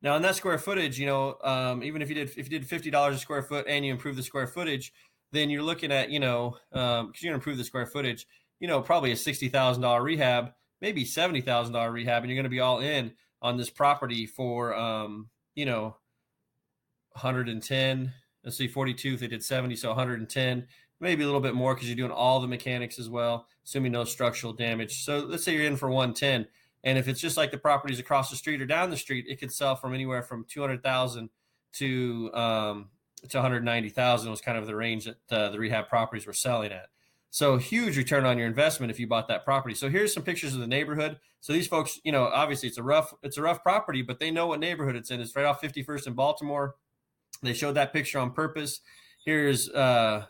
Now, 0.01 0.15
in 0.15 0.21
that 0.21 0.35
square 0.35 0.57
footage, 0.57 0.97
you 0.97 1.05
know, 1.05 1.37
um, 1.43 1.83
even 1.83 2.01
if 2.01 2.09
you 2.09 2.15
did 2.15 2.29
if 2.29 2.37
you 2.37 2.59
did 2.59 2.67
fifty 2.67 2.89
dollars 2.89 3.15
a 3.15 3.19
square 3.19 3.43
foot 3.43 3.65
and 3.67 3.85
you 3.85 3.91
improve 3.91 4.15
the 4.15 4.23
square 4.23 4.47
footage, 4.47 4.93
then 5.31 5.49
you're 5.49 5.63
looking 5.63 5.91
at 5.91 6.09
you 6.09 6.19
know 6.19 6.57
because 6.71 7.01
um, 7.01 7.13
you're 7.21 7.31
to 7.31 7.35
improve 7.35 7.57
the 7.57 7.63
square 7.63 7.85
footage, 7.85 8.25
you 8.59 8.67
know, 8.67 8.81
probably 8.81 9.11
a 9.11 9.15
sixty 9.15 9.49
thousand 9.49 9.83
dollar 9.83 10.01
rehab, 10.01 10.53
maybe 10.81 11.05
seventy 11.05 11.41
thousand 11.41 11.73
dollar 11.73 11.91
rehab, 11.91 12.23
and 12.23 12.29
you're 12.29 12.37
going 12.37 12.43
to 12.43 12.49
be 12.49 12.59
all 12.59 12.79
in 12.79 13.11
on 13.41 13.57
this 13.57 13.69
property 13.69 14.25
for 14.25 14.75
um, 14.75 15.29
you 15.55 15.65
know, 15.65 15.95
hundred 17.15 17.49
and 17.49 17.63
ten. 17.63 18.13
Let's 18.43 18.57
see, 18.57 18.67
forty 18.67 18.93
two. 18.93 19.17
They 19.17 19.27
did 19.27 19.43
seventy, 19.43 19.75
so 19.75 19.89
one 19.89 19.97
hundred 19.97 20.19
and 20.19 20.29
ten 20.29 20.67
maybe 20.99 21.23
a 21.23 21.25
little 21.25 21.41
bit 21.41 21.55
more 21.55 21.73
because 21.73 21.87
you're 21.87 21.95
doing 21.95 22.11
all 22.11 22.39
the 22.39 22.47
mechanics 22.47 22.99
as 22.99 23.09
well, 23.09 23.47
assuming 23.65 23.91
no 23.91 24.03
structural 24.03 24.53
damage. 24.53 25.03
So 25.03 25.19
let's 25.19 25.43
say 25.43 25.53
you're 25.53 25.65
in 25.65 25.77
for 25.77 25.89
110, 25.89 26.47
and 26.83 26.97
if 26.97 27.07
it's 27.07 27.21
just 27.21 27.37
like 27.37 27.51
the 27.51 27.57
properties 27.57 27.99
across 27.99 28.29
the 28.29 28.35
street 28.35 28.61
or 28.61 28.65
down 28.65 28.89
the 28.89 28.97
street, 28.97 29.25
it 29.27 29.39
could 29.39 29.51
sell 29.51 29.75
from 29.75 29.93
anywhere 29.93 30.23
from 30.23 30.45
200,000 30.45 31.29
to 31.71 32.33
um, 32.33 32.89
to 33.27 33.37
190,000 33.37 34.31
was 34.31 34.41
kind 34.41 34.57
of 34.57 34.65
the 34.65 34.75
range 34.75 35.05
that 35.05 35.17
uh, 35.29 35.49
the 35.49 35.59
rehab 35.59 35.87
properties 35.89 36.25
were 36.25 36.33
selling 36.33 36.71
at. 36.71 36.87
So 37.31 37.57
huge 37.57 37.95
return 37.95 38.25
on 38.25 38.37
your 38.37 38.47
investment 38.47 38.91
if 38.91 38.99
you 38.99 39.07
bought 39.07 39.27
that 39.27 39.45
property. 39.45 39.75
So 39.75 39.89
here's 39.89 40.13
some 40.13 40.23
pictures 40.23 40.55
of 40.55 40.61
the 40.61 40.67
neighborhood. 40.67 41.19
So 41.41 41.53
these 41.53 41.67
folks, 41.67 41.99
you 42.03 42.11
know, 42.11 42.25
obviously 42.25 42.69
it's 42.69 42.77
a 42.77 42.83
rough 42.83 43.13
it's 43.21 43.37
a 43.37 43.41
rough 43.41 43.61
property, 43.61 44.01
but 44.01 44.19
they 44.19 44.31
know 44.31 44.47
what 44.47 44.59
neighborhood 44.59 44.95
it's 44.95 45.11
in. 45.11 45.21
It's 45.21 45.35
right 45.35 45.45
off 45.45 45.61
51st 45.61 46.07
in 46.07 46.13
Baltimore. 46.13 46.75
They 47.43 47.53
showed 47.53 47.73
that 47.73 47.93
picture 47.93 48.19
on 48.19 48.31
purpose. 48.31 48.81
Here's 49.23 49.69
uh, 49.69 50.25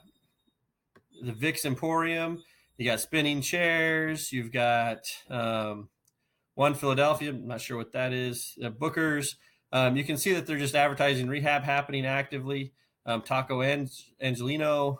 the 1.22 1.32
Vix 1.32 1.66
Emporium. 1.66 2.44
You 2.78 2.86
got 2.86 3.00
spinning 3.00 3.42
chairs. 3.42 4.32
You've 4.32 4.52
got 4.52 5.00
um, 5.30 5.90
one 6.56 6.74
Philadelphia. 6.74 7.32
I'm 7.32 7.48
not 7.48 7.62
sure 7.62 7.78
what 7.78 7.94
that 7.94 8.14
is. 8.14 8.58
Uh, 8.64 8.70
Booker's. 8.70 9.38
Um, 9.72 9.96
you 9.96 10.04
can 10.04 10.18
see 10.18 10.34
that 10.34 10.48
they're 10.48 10.58
just 10.58 10.76
advertising 10.76 11.28
rehab 11.28 11.64
happening 11.64 12.06
actively. 12.06 12.74
Um, 13.06 13.22
Taco 13.22 13.62
and 13.62 13.90
Angeleno. 14.24 14.98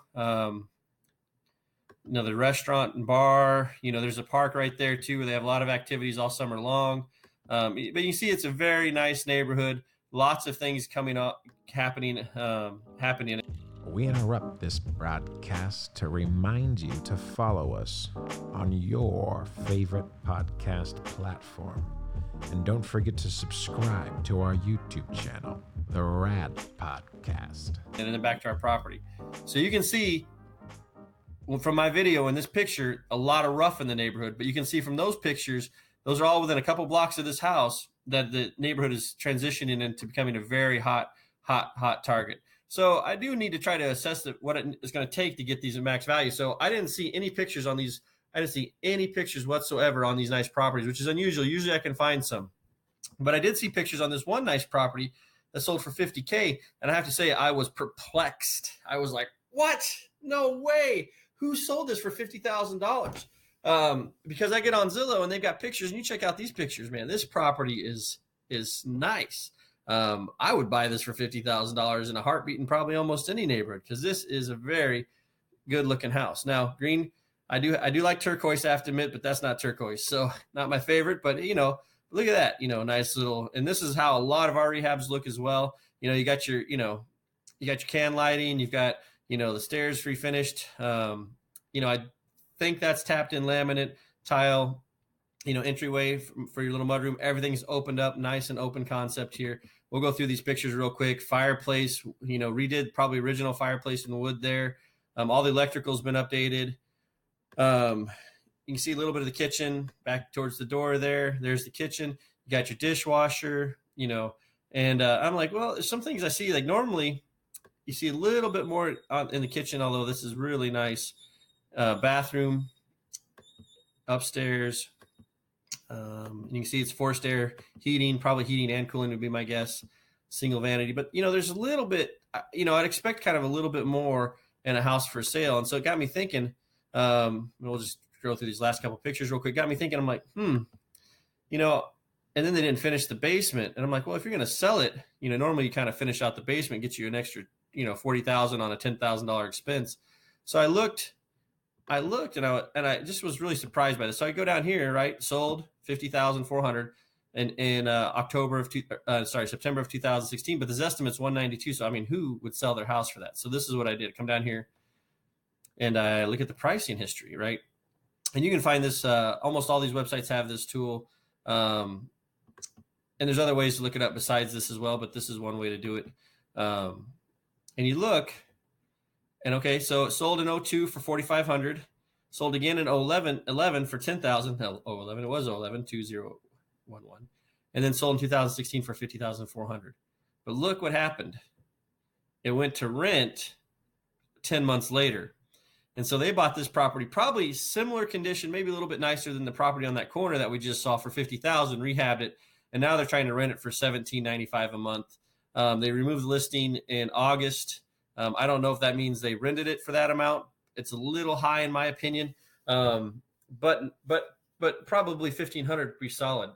Another 2.10 2.36
restaurant 2.36 2.96
and 2.96 3.06
bar. 3.06 3.76
You 3.82 3.92
know, 3.92 4.02
there's 4.02 4.18
a 4.18 4.24
park 4.24 4.56
right 4.56 4.76
there 4.78 4.98
too, 4.98 5.18
where 5.18 5.28
they 5.28 5.34
have 5.34 5.44
a 5.44 5.48
lot 5.48 5.62
of 5.62 5.70
activities 5.70 6.18
all 6.18 6.30
summer 6.30 6.60
long. 6.60 7.06
Um, 7.50 7.76
but 7.94 8.04
you 8.04 8.14
see, 8.14 8.30
it's 8.30 8.46
a 8.46 8.52
very 8.52 8.92
nice 8.92 9.28
neighborhood. 9.28 9.84
Lots 10.12 10.48
of 10.48 10.58
things 10.58 10.88
coming 10.88 11.18
up, 11.18 11.44
happening, 11.72 12.28
um, 12.36 12.82
happening. 12.98 13.42
We 13.86 14.08
interrupt 14.08 14.60
this 14.60 14.80
broadcast 14.80 15.96
to 15.96 16.10
remind 16.10 16.80
you 16.80 16.92
to 17.06 17.16
follow 17.16 17.74
us 17.74 18.10
on 18.54 18.72
your 18.72 19.46
favorite 19.66 20.06
podcast 20.26 21.04
platform. 21.04 21.86
And 22.52 22.64
don't 22.64 22.84
forget 22.84 23.18
to 23.18 23.30
subscribe 23.30 24.24
to 24.26 24.42
our 24.42 24.56
YouTube 24.56 25.12
channel, 25.14 25.62
The 25.90 26.02
Rad 26.02 26.56
Podcast. 26.78 27.78
And 27.98 28.14
then 28.14 28.22
back 28.22 28.42
to 28.42 28.50
our 28.50 28.56
property. 28.56 29.02
So 29.46 29.60
you 29.60 29.70
can 29.70 29.84
see 29.84 30.26
from 31.58 31.76
my 31.76 31.90
video 31.90 32.28
in 32.28 32.36
this 32.36 32.46
picture, 32.46 33.06
a 33.10 33.18
lot 33.18 33.46
of 33.46 33.54
rough 33.54 33.82
in 33.82 33.88
the 33.88 33.96
neighborhood. 33.96 34.36
But 34.38 34.46
you 34.46 34.54
can 34.54 34.66
see 34.66 34.82
from 34.82 34.98
those 34.98 35.16
pictures, 35.16 35.72
those 36.04 36.22
are 36.22 36.26
all 36.26 36.42
within 36.42 36.60
a 36.60 36.62
couple 36.62 36.86
blocks 36.86 37.18
of 37.18 37.26
this 37.26 37.40
house 37.40 37.88
that 38.06 38.32
the 38.32 38.52
neighborhood 38.58 38.92
is 38.92 39.16
transitioning 39.20 39.82
into 39.82 40.06
becoming 40.06 40.36
a 40.36 40.42
very 40.42 40.80
hot, 40.80 41.10
hot, 41.42 41.72
hot 41.78 42.04
target. 42.04 42.42
So 42.68 43.00
I 43.00 43.16
do 43.16 43.36
need 43.36 43.52
to 43.54 43.58
try 43.58 43.78
to 43.78 43.86
assess 43.86 44.22
the, 44.22 44.36
what 44.42 44.56
it 44.56 44.78
is 44.84 44.92
going 44.92 45.08
to 45.08 45.12
take 45.12 45.38
to 45.38 45.44
get 45.44 45.62
these 45.62 45.76
at 45.76 45.82
max 45.82 46.06
value. 46.06 46.30
So 46.30 46.56
I 46.62 46.70
didn't 46.70 46.90
see 46.90 47.12
any 47.14 47.32
pictures 47.32 47.66
on 47.66 47.78
these. 47.78 48.02
I 48.34 48.42
didn't 48.42 48.52
see 48.52 48.76
any 48.84 49.08
pictures 49.08 49.48
whatsoever 49.48 50.06
on 50.06 50.18
these 50.18 50.30
nice 50.30 50.48
properties, 50.48 50.86
which 50.86 51.02
is 51.02 51.08
unusual. 51.08 51.46
Usually 51.46 51.74
I 51.74 51.80
can 51.80 51.96
find 51.96 52.24
some, 52.24 52.52
but 53.20 53.34
I 53.34 53.40
did 53.40 53.58
see 53.58 53.70
pictures 53.70 54.02
on 54.02 54.12
this 54.12 54.28
one 54.28 54.46
nice 54.46 54.66
property 54.66 55.14
that 55.52 55.62
sold 55.62 55.84
for 55.84 55.90
50k, 55.90 56.60
and 56.84 56.92
I 56.92 56.94
have 56.94 57.06
to 57.06 57.12
say 57.12 57.32
I 57.32 57.50
was 57.50 57.70
perplexed. 57.70 58.72
I 58.88 58.98
was 58.98 59.12
like, 59.12 59.30
"What? 59.50 59.84
No 60.22 60.60
way! 60.60 61.10
Who 61.40 61.56
sold 61.56 61.88
this 61.88 62.00
for 62.00 62.12
fifty 62.12 62.40
thousand 62.40 62.80
dollars?" 62.80 63.28
Um, 63.64 64.14
because 64.26 64.52
I 64.54 64.62
get 64.62 64.74
on 64.74 64.90
Zillow 64.90 65.24
and 65.24 65.32
they've 65.32 65.42
got 65.42 65.60
pictures, 65.60 65.90
and 65.90 65.98
you 65.98 66.04
check 66.04 66.24
out 66.24 66.38
these 66.38 66.52
pictures, 66.52 66.90
man. 66.92 67.08
This 67.08 67.26
property 67.26 67.76
is 67.76 68.20
is 68.50 68.84
nice. 68.86 69.52
um, 69.88 70.30
I 70.40 70.54
would 70.54 70.70
buy 70.70 70.88
this 70.88 71.02
for 71.02 71.14
fifty 71.14 71.42
thousand 71.42 71.76
dollars 71.76 72.10
in 72.10 72.18
a 72.18 72.22
heartbeat 72.22 72.60
in 72.60 72.68
probably 72.68 72.96
almost 72.96 73.30
any 73.30 73.46
neighborhood 73.46 73.82
because 73.84 74.02
this 74.02 74.24
is 74.24 74.50
a 74.50 74.56
very 74.56 75.08
good 75.68 75.86
looking 75.88 76.12
house. 76.12 76.46
Now, 76.46 76.76
green, 76.78 77.12
I 77.50 77.60
do 77.60 77.76
I 77.82 77.90
do 77.90 78.02
like 78.02 78.20
turquoise. 78.20 78.66
I 78.66 78.72
have 78.72 78.84
to 78.84 78.92
admit, 78.92 79.12
but 79.12 79.24
that's 79.24 79.42
not 79.42 79.60
turquoise, 79.60 80.06
so 80.06 80.32
not 80.54 80.70
my 80.70 80.80
favorite. 80.80 81.22
But 81.24 81.44
you 81.44 81.56
know, 81.56 81.80
look 82.12 82.28
at 82.28 82.34
that, 82.34 82.56
you 82.62 82.68
know, 82.68 82.84
nice 82.84 83.18
little. 83.18 83.50
And 83.56 83.68
this 83.68 83.82
is 83.82 83.96
how 83.96 84.18
a 84.18 84.20
lot 84.20 84.50
of 84.50 84.58
our 84.58 84.72
rehabs 84.72 85.10
look 85.10 85.28
as 85.28 85.40
well. 85.40 85.76
You 86.02 86.10
know, 86.10 86.16
you 86.16 86.24
got 86.24 86.48
your 86.48 86.62
you 86.62 86.78
know, 86.78 87.06
you 87.60 87.68
got 87.68 87.82
your 87.82 87.88
can 87.88 88.14
lighting, 88.14 88.60
you've 88.60 88.72
got 88.72 88.96
you 89.30 89.38
know 89.38 89.54
the 89.54 89.60
stairs 89.60 90.04
refinished. 90.04 90.66
Um, 90.80 91.32
you 91.72 91.80
know, 91.80 91.88
I 91.88 92.04
think 92.58 92.80
that's 92.80 93.04
tapped 93.04 93.34
in 93.34 93.44
laminate 93.44 93.94
tile 94.26 94.84
you 95.46 95.54
know 95.54 95.62
entryway 95.62 96.22
for 96.54 96.62
your 96.62 96.74
little 96.74 96.86
mudroom. 96.86 97.18
Everything's 97.22 97.64
opened 97.70 98.00
up 98.00 98.18
nice 98.18 98.50
and 98.50 98.60
open 98.60 98.84
concept 98.84 99.38
here. 99.38 99.62
We'll 99.90 100.02
go 100.02 100.12
through 100.12 100.28
these 100.28 100.42
pictures 100.42 100.74
real 100.74 100.90
quick. 100.90 101.22
Fireplace 101.22 102.04
you 102.22 102.40
know 102.40 102.52
redid 102.52 102.94
probably 102.94 103.20
original 103.20 103.54
fireplace 103.54 104.06
in 104.06 104.20
wood 104.20 104.42
there. 104.42 104.78
Um, 105.16 105.32
all 105.32 105.44
the 105.44 105.50
electrical's 105.50 106.02
been 106.02 106.16
updated. 106.16 106.76
Um, 107.58 108.12
you 108.68 108.76
can 108.76 108.80
see 108.80 108.92
a 108.92 108.96
little 108.96 109.14
bit 109.14 109.22
of 109.22 109.26
the 109.26 109.32
kitchen 109.32 109.90
back 110.04 110.34
towards 110.34 110.58
the 110.58 110.66
door 110.66 110.98
there. 110.98 111.38
There's 111.42 111.64
the 111.64 111.72
kitchen. 111.72 112.18
You 112.46 112.52
got 112.52 112.70
your 112.70 112.78
dishwasher 112.78 113.78
you 114.00 114.08
know 114.08 114.34
and 114.72 115.02
uh, 115.02 115.20
i'm 115.22 115.36
like 115.36 115.52
well 115.54 115.74
there's 115.74 115.90
some 115.90 116.02
things 116.02 116.24
i 116.24 116.30
see 116.30 116.52
like 116.54 116.66
normally 116.66 117.24
you 117.90 117.94
see 117.94 118.08
a 118.08 118.14
little 118.14 118.50
bit 118.50 118.66
more 118.66 118.96
in 119.32 119.42
the 119.42 119.48
kitchen 119.48 119.82
although 119.82 120.06
this 120.06 120.24
is 120.24 120.36
really 120.36 120.72
nice 120.72 121.14
uh, 121.76 121.96
bathroom 121.96 122.68
upstairs 124.08 124.90
um, 125.90 126.48
you 126.52 126.62
can 126.62 126.70
see 126.70 126.82
it's 126.82 126.92
forced 126.92 127.26
air 127.26 127.56
heating, 127.80 128.20
probably 128.20 128.44
heating 128.44 128.72
and 128.72 128.88
cooling 128.88 129.10
would 129.10 129.22
be 129.22 129.30
my 129.30 129.44
guess. 129.44 129.84
Single 130.32 130.62
vanity, 130.62 130.92
but 130.92 131.10
you 131.12 131.24
know, 131.24 131.32
there's 131.32 131.50
a 131.50 131.60
little 131.60 131.88
bit. 131.88 132.22
Uh, 132.36 132.42
you 132.54 132.64
know, 132.64 132.76
I'd 132.76 132.86
expect 132.86 133.24
kind 133.24 133.36
of 133.36 133.44
a 133.44 133.48
little 133.48 133.72
bit 133.72 133.88
more 133.88 134.36
in 134.64 134.76
a 134.76 134.82
house 134.82 135.08
for 135.08 135.24
sale, 135.24 135.58
and 135.58 135.68
so 135.68 135.78
it 135.78 135.84
got 135.84 135.98
me 135.98 136.06
thinking. 136.06 136.54
Um, 136.94 137.52
we'll 137.60 137.80
just 137.80 137.98
go 138.22 138.36
through 138.36 138.46
these 138.46 138.62
last 138.62 138.84
couple 138.84 138.98
pictures 138.98 139.32
real 139.32 139.40
quick. 139.40 139.56
Got 139.56 139.68
me 139.70 139.74
thinking. 139.74 139.98
I'm 139.98 140.06
like, 140.06 140.22
hmm, 140.36 140.58
you 141.50 141.58
know, 141.58 141.86
and 142.36 142.46
then 142.46 142.54
they 142.54 142.62
didn't 142.62 142.78
finish 142.78 143.08
the 143.08 143.16
basement, 143.16 143.74
and 143.76 143.84
I'm 143.84 143.90
like, 143.90 144.06
well, 144.06 144.16
if 144.16 144.24
you're 144.24 144.30
going 144.30 144.40
to 144.40 144.46
sell 144.46 144.82
it, 144.82 144.94
you 145.20 145.32
know, 145.32 145.38
normally 145.38 145.64
you 145.64 145.72
kind 145.72 145.90
of 145.90 145.98
finish 145.98 146.22
out 146.22 146.36
the 146.36 146.44
basement, 146.44 146.84
get 146.84 147.00
you 147.00 147.08
an 147.08 147.16
extra, 147.16 147.42
you 147.74 147.86
know, 147.86 147.96
forty 147.96 148.22
thousand 148.22 148.62
on 148.62 148.72
a 148.72 148.76
ten 148.76 148.98
thousand 148.98 149.28
dollar 149.28 149.48
expense. 149.48 149.98
So 150.46 150.60
I 150.60 150.66
looked 150.66 151.14
I 151.88 152.00
looked 152.00 152.38
and 152.38 152.46
I 152.46 152.64
and 152.76 152.88
I 152.88 153.02
just 153.02 153.24
was 153.24 153.42
really 153.42 153.56
surprised 153.56 154.00
by 154.00 154.08
this. 154.08 154.18
So 154.18 154.26
I 154.26 154.32
go 154.32 154.46
down 154.46 154.64
here, 154.64 154.92
right? 154.94 155.22
Sold 155.22 155.66
fifty 155.84 156.08
thousand 156.08 156.46
four 156.46 156.62
hundred 156.62 156.92
and 157.34 157.52
in 157.58 157.88
uh, 157.88 158.12
October 158.16 158.60
of 158.60 158.70
two, 158.70 158.84
uh, 159.08 159.24
sorry 159.24 159.48
September 159.48 159.82
of 159.82 159.88
2016. 159.88 160.60
But 160.60 160.68
this 160.68 160.80
estimate's 160.80 161.20
192. 161.20 161.74
So 161.74 161.86
I 161.86 161.90
mean, 161.90 162.06
who 162.06 162.40
would 162.42 162.56
sell 162.56 162.74
their 162.74 162.86
house 162.86 163.10
for 163.10 163.20
that? 163.20 163.38
So 163.38 163.50
this 163.50 163.70
is 163.70 163.76
what 163.76 163.88
I 163.88 163.96
did. 163.96 164.16
Come 164.16 164.26
down 164.26 164.44
here, 164.44 164.68
and 165.78 165.98
I 165.98 166.26
look 166.26 166.42
at 166.42 166.48
the 166.48 166.54
pricing 166.54 166.98
history, 166.98 167.36
right? 167.38 167.60
And 168.34 168.44
you 168.44 168.52
can 168.52 168.60
find 168.60 168.84
this. 168.84 169.06
Uh, 169.06 169.38
almost 169.44 169.70
all 169.70 169.80
these 169.80 169.92
websites 169.92 170.28
have 170.30 170.50
this 170.50 170.66
tool. 170.66 171.08
Um, 171.46 172.10
and 173.20 173.28
there's 173.28 173.40
other 173.40 173.56
ways 173.56 173.78
to 173.78 173.84
look 173.84 173.96
it 173.96 174.02
up 174.02 174.14
besides 174.14 174.54
this 174.54 174.72
as 174.72 174.80
well, 174.80 174.98
but 174.98 175.14
this 175.14 175.30
is 175.30 175.40
one 175.40 175.58
way 175.58 175.70
to 175.70 175.78
do 175.78 175.98
it. 175.98 176.06
Um, 176.56 177.08
and 177.80 177.88
you 177.88 177.96
look 177.96 178.34
and 179.46 179.56
okay, 179.56 179.80
so 179.80 180.04
it 180.06 180.12
sold 180.12 180.42
in 180.42 180.64
02 180.64 180.88
for 180.88 181.00
4,500, 181.00 181.86
sold 182.30 182.56
again 182.56 182.78
in 182.78 182.88
11, 182.88 183.44
11 183.48 183.86
for 183.86 183.98
10,000. 183.98 184.60
No, 184.60 184.82
11, 184.86 185.24
it 185.24 185.28
was 185.28 185.48
11, 185.48 185.86
2011. 185.86 187.28
And 187.74 187.84
then 187.84 187.94
sold 187.94 188.18
in 188.18 188.20
2016 188.20 188.82
for 188.82 188.94
50,400. 188.94 189.94
But 190.46 190.56
look 190.56 190.82
what 190.82 190.92
happened. 190.92 191.40
It 192.44 192.52
went 192.52 192.76
to 192.76 192.90
rent 192.90 193.56
10 194.44 194.66
months 194.66 194.92
later. 194.92 195.36
And 195.96 196.06
so 196.06 196.18
they 196.18 196.32
bought 196.32 196.56
this 196.56 196.68
property, 196.68 197.06
probably 197.06 197.54
similar 197.54 198.06
condition, 198.06 198.52
maybe 198.52 198.72
a 198.72 198.74
little 198.74 198.88
bit 198.88 199.00
nicer 199.00 199.34
than 199.34 199.46
the 199.46 199.52
property 199.52 199.86
on 199.86 199.94
that 199.96 200.10
corner 200.10 200.38
that 200.38 200.52
we 200.52 200.60
just 200.60 200.82
saw 200.82 200.98
for 200.98 201.10
50,000, 201.10 201.80
rehabbed 201.80 202.22
it. 202.22 202.38
And 202.74 202.82
now 202.82 202.98
they're 202.98 203.06
trying 203.06 203.28
to 203.28 203.34
rent 203.34 203.52
it 203.52 203.62
for 203.62 203.70
17.95 203.70 204.74
a 204.74 204.78
month. 204.78 205.19
Um, 205.56 205.80
they 205.80 205.92
removed 205.92 206.24
the 206.24 206.28
listing 206.28 206.78
in 206.88 207.10
August 207.14 207.82
um, 208.20 208.36
I 208.38 208.48
don't 208.48 208.62
know 208.62 208.74
if 208.74 208.82
that 208.82 208.98
means 208.98 209.22
they 209.22 209.36
rented 209.36 209.70
it 209.70 209.82
for 209.82 209.94
that 209.94 210.12
amount. 210.12 210.46
It's 210.76 210.92
a 210.92 210.98
little 210.98 211.38
high 211.38 211.62
in 211.62 211.72
my 211.72 211.86
opinion, 211.86 212.36
um, 212.68 213.22
but 213.62 213.82
but 214.06 214.36
but 214.60 214.86
probably 214.86 215.32
fifteen 215.32 215.64
hundred 215.64 215.98
be 216.00 216.10
solid. 216.10 216.52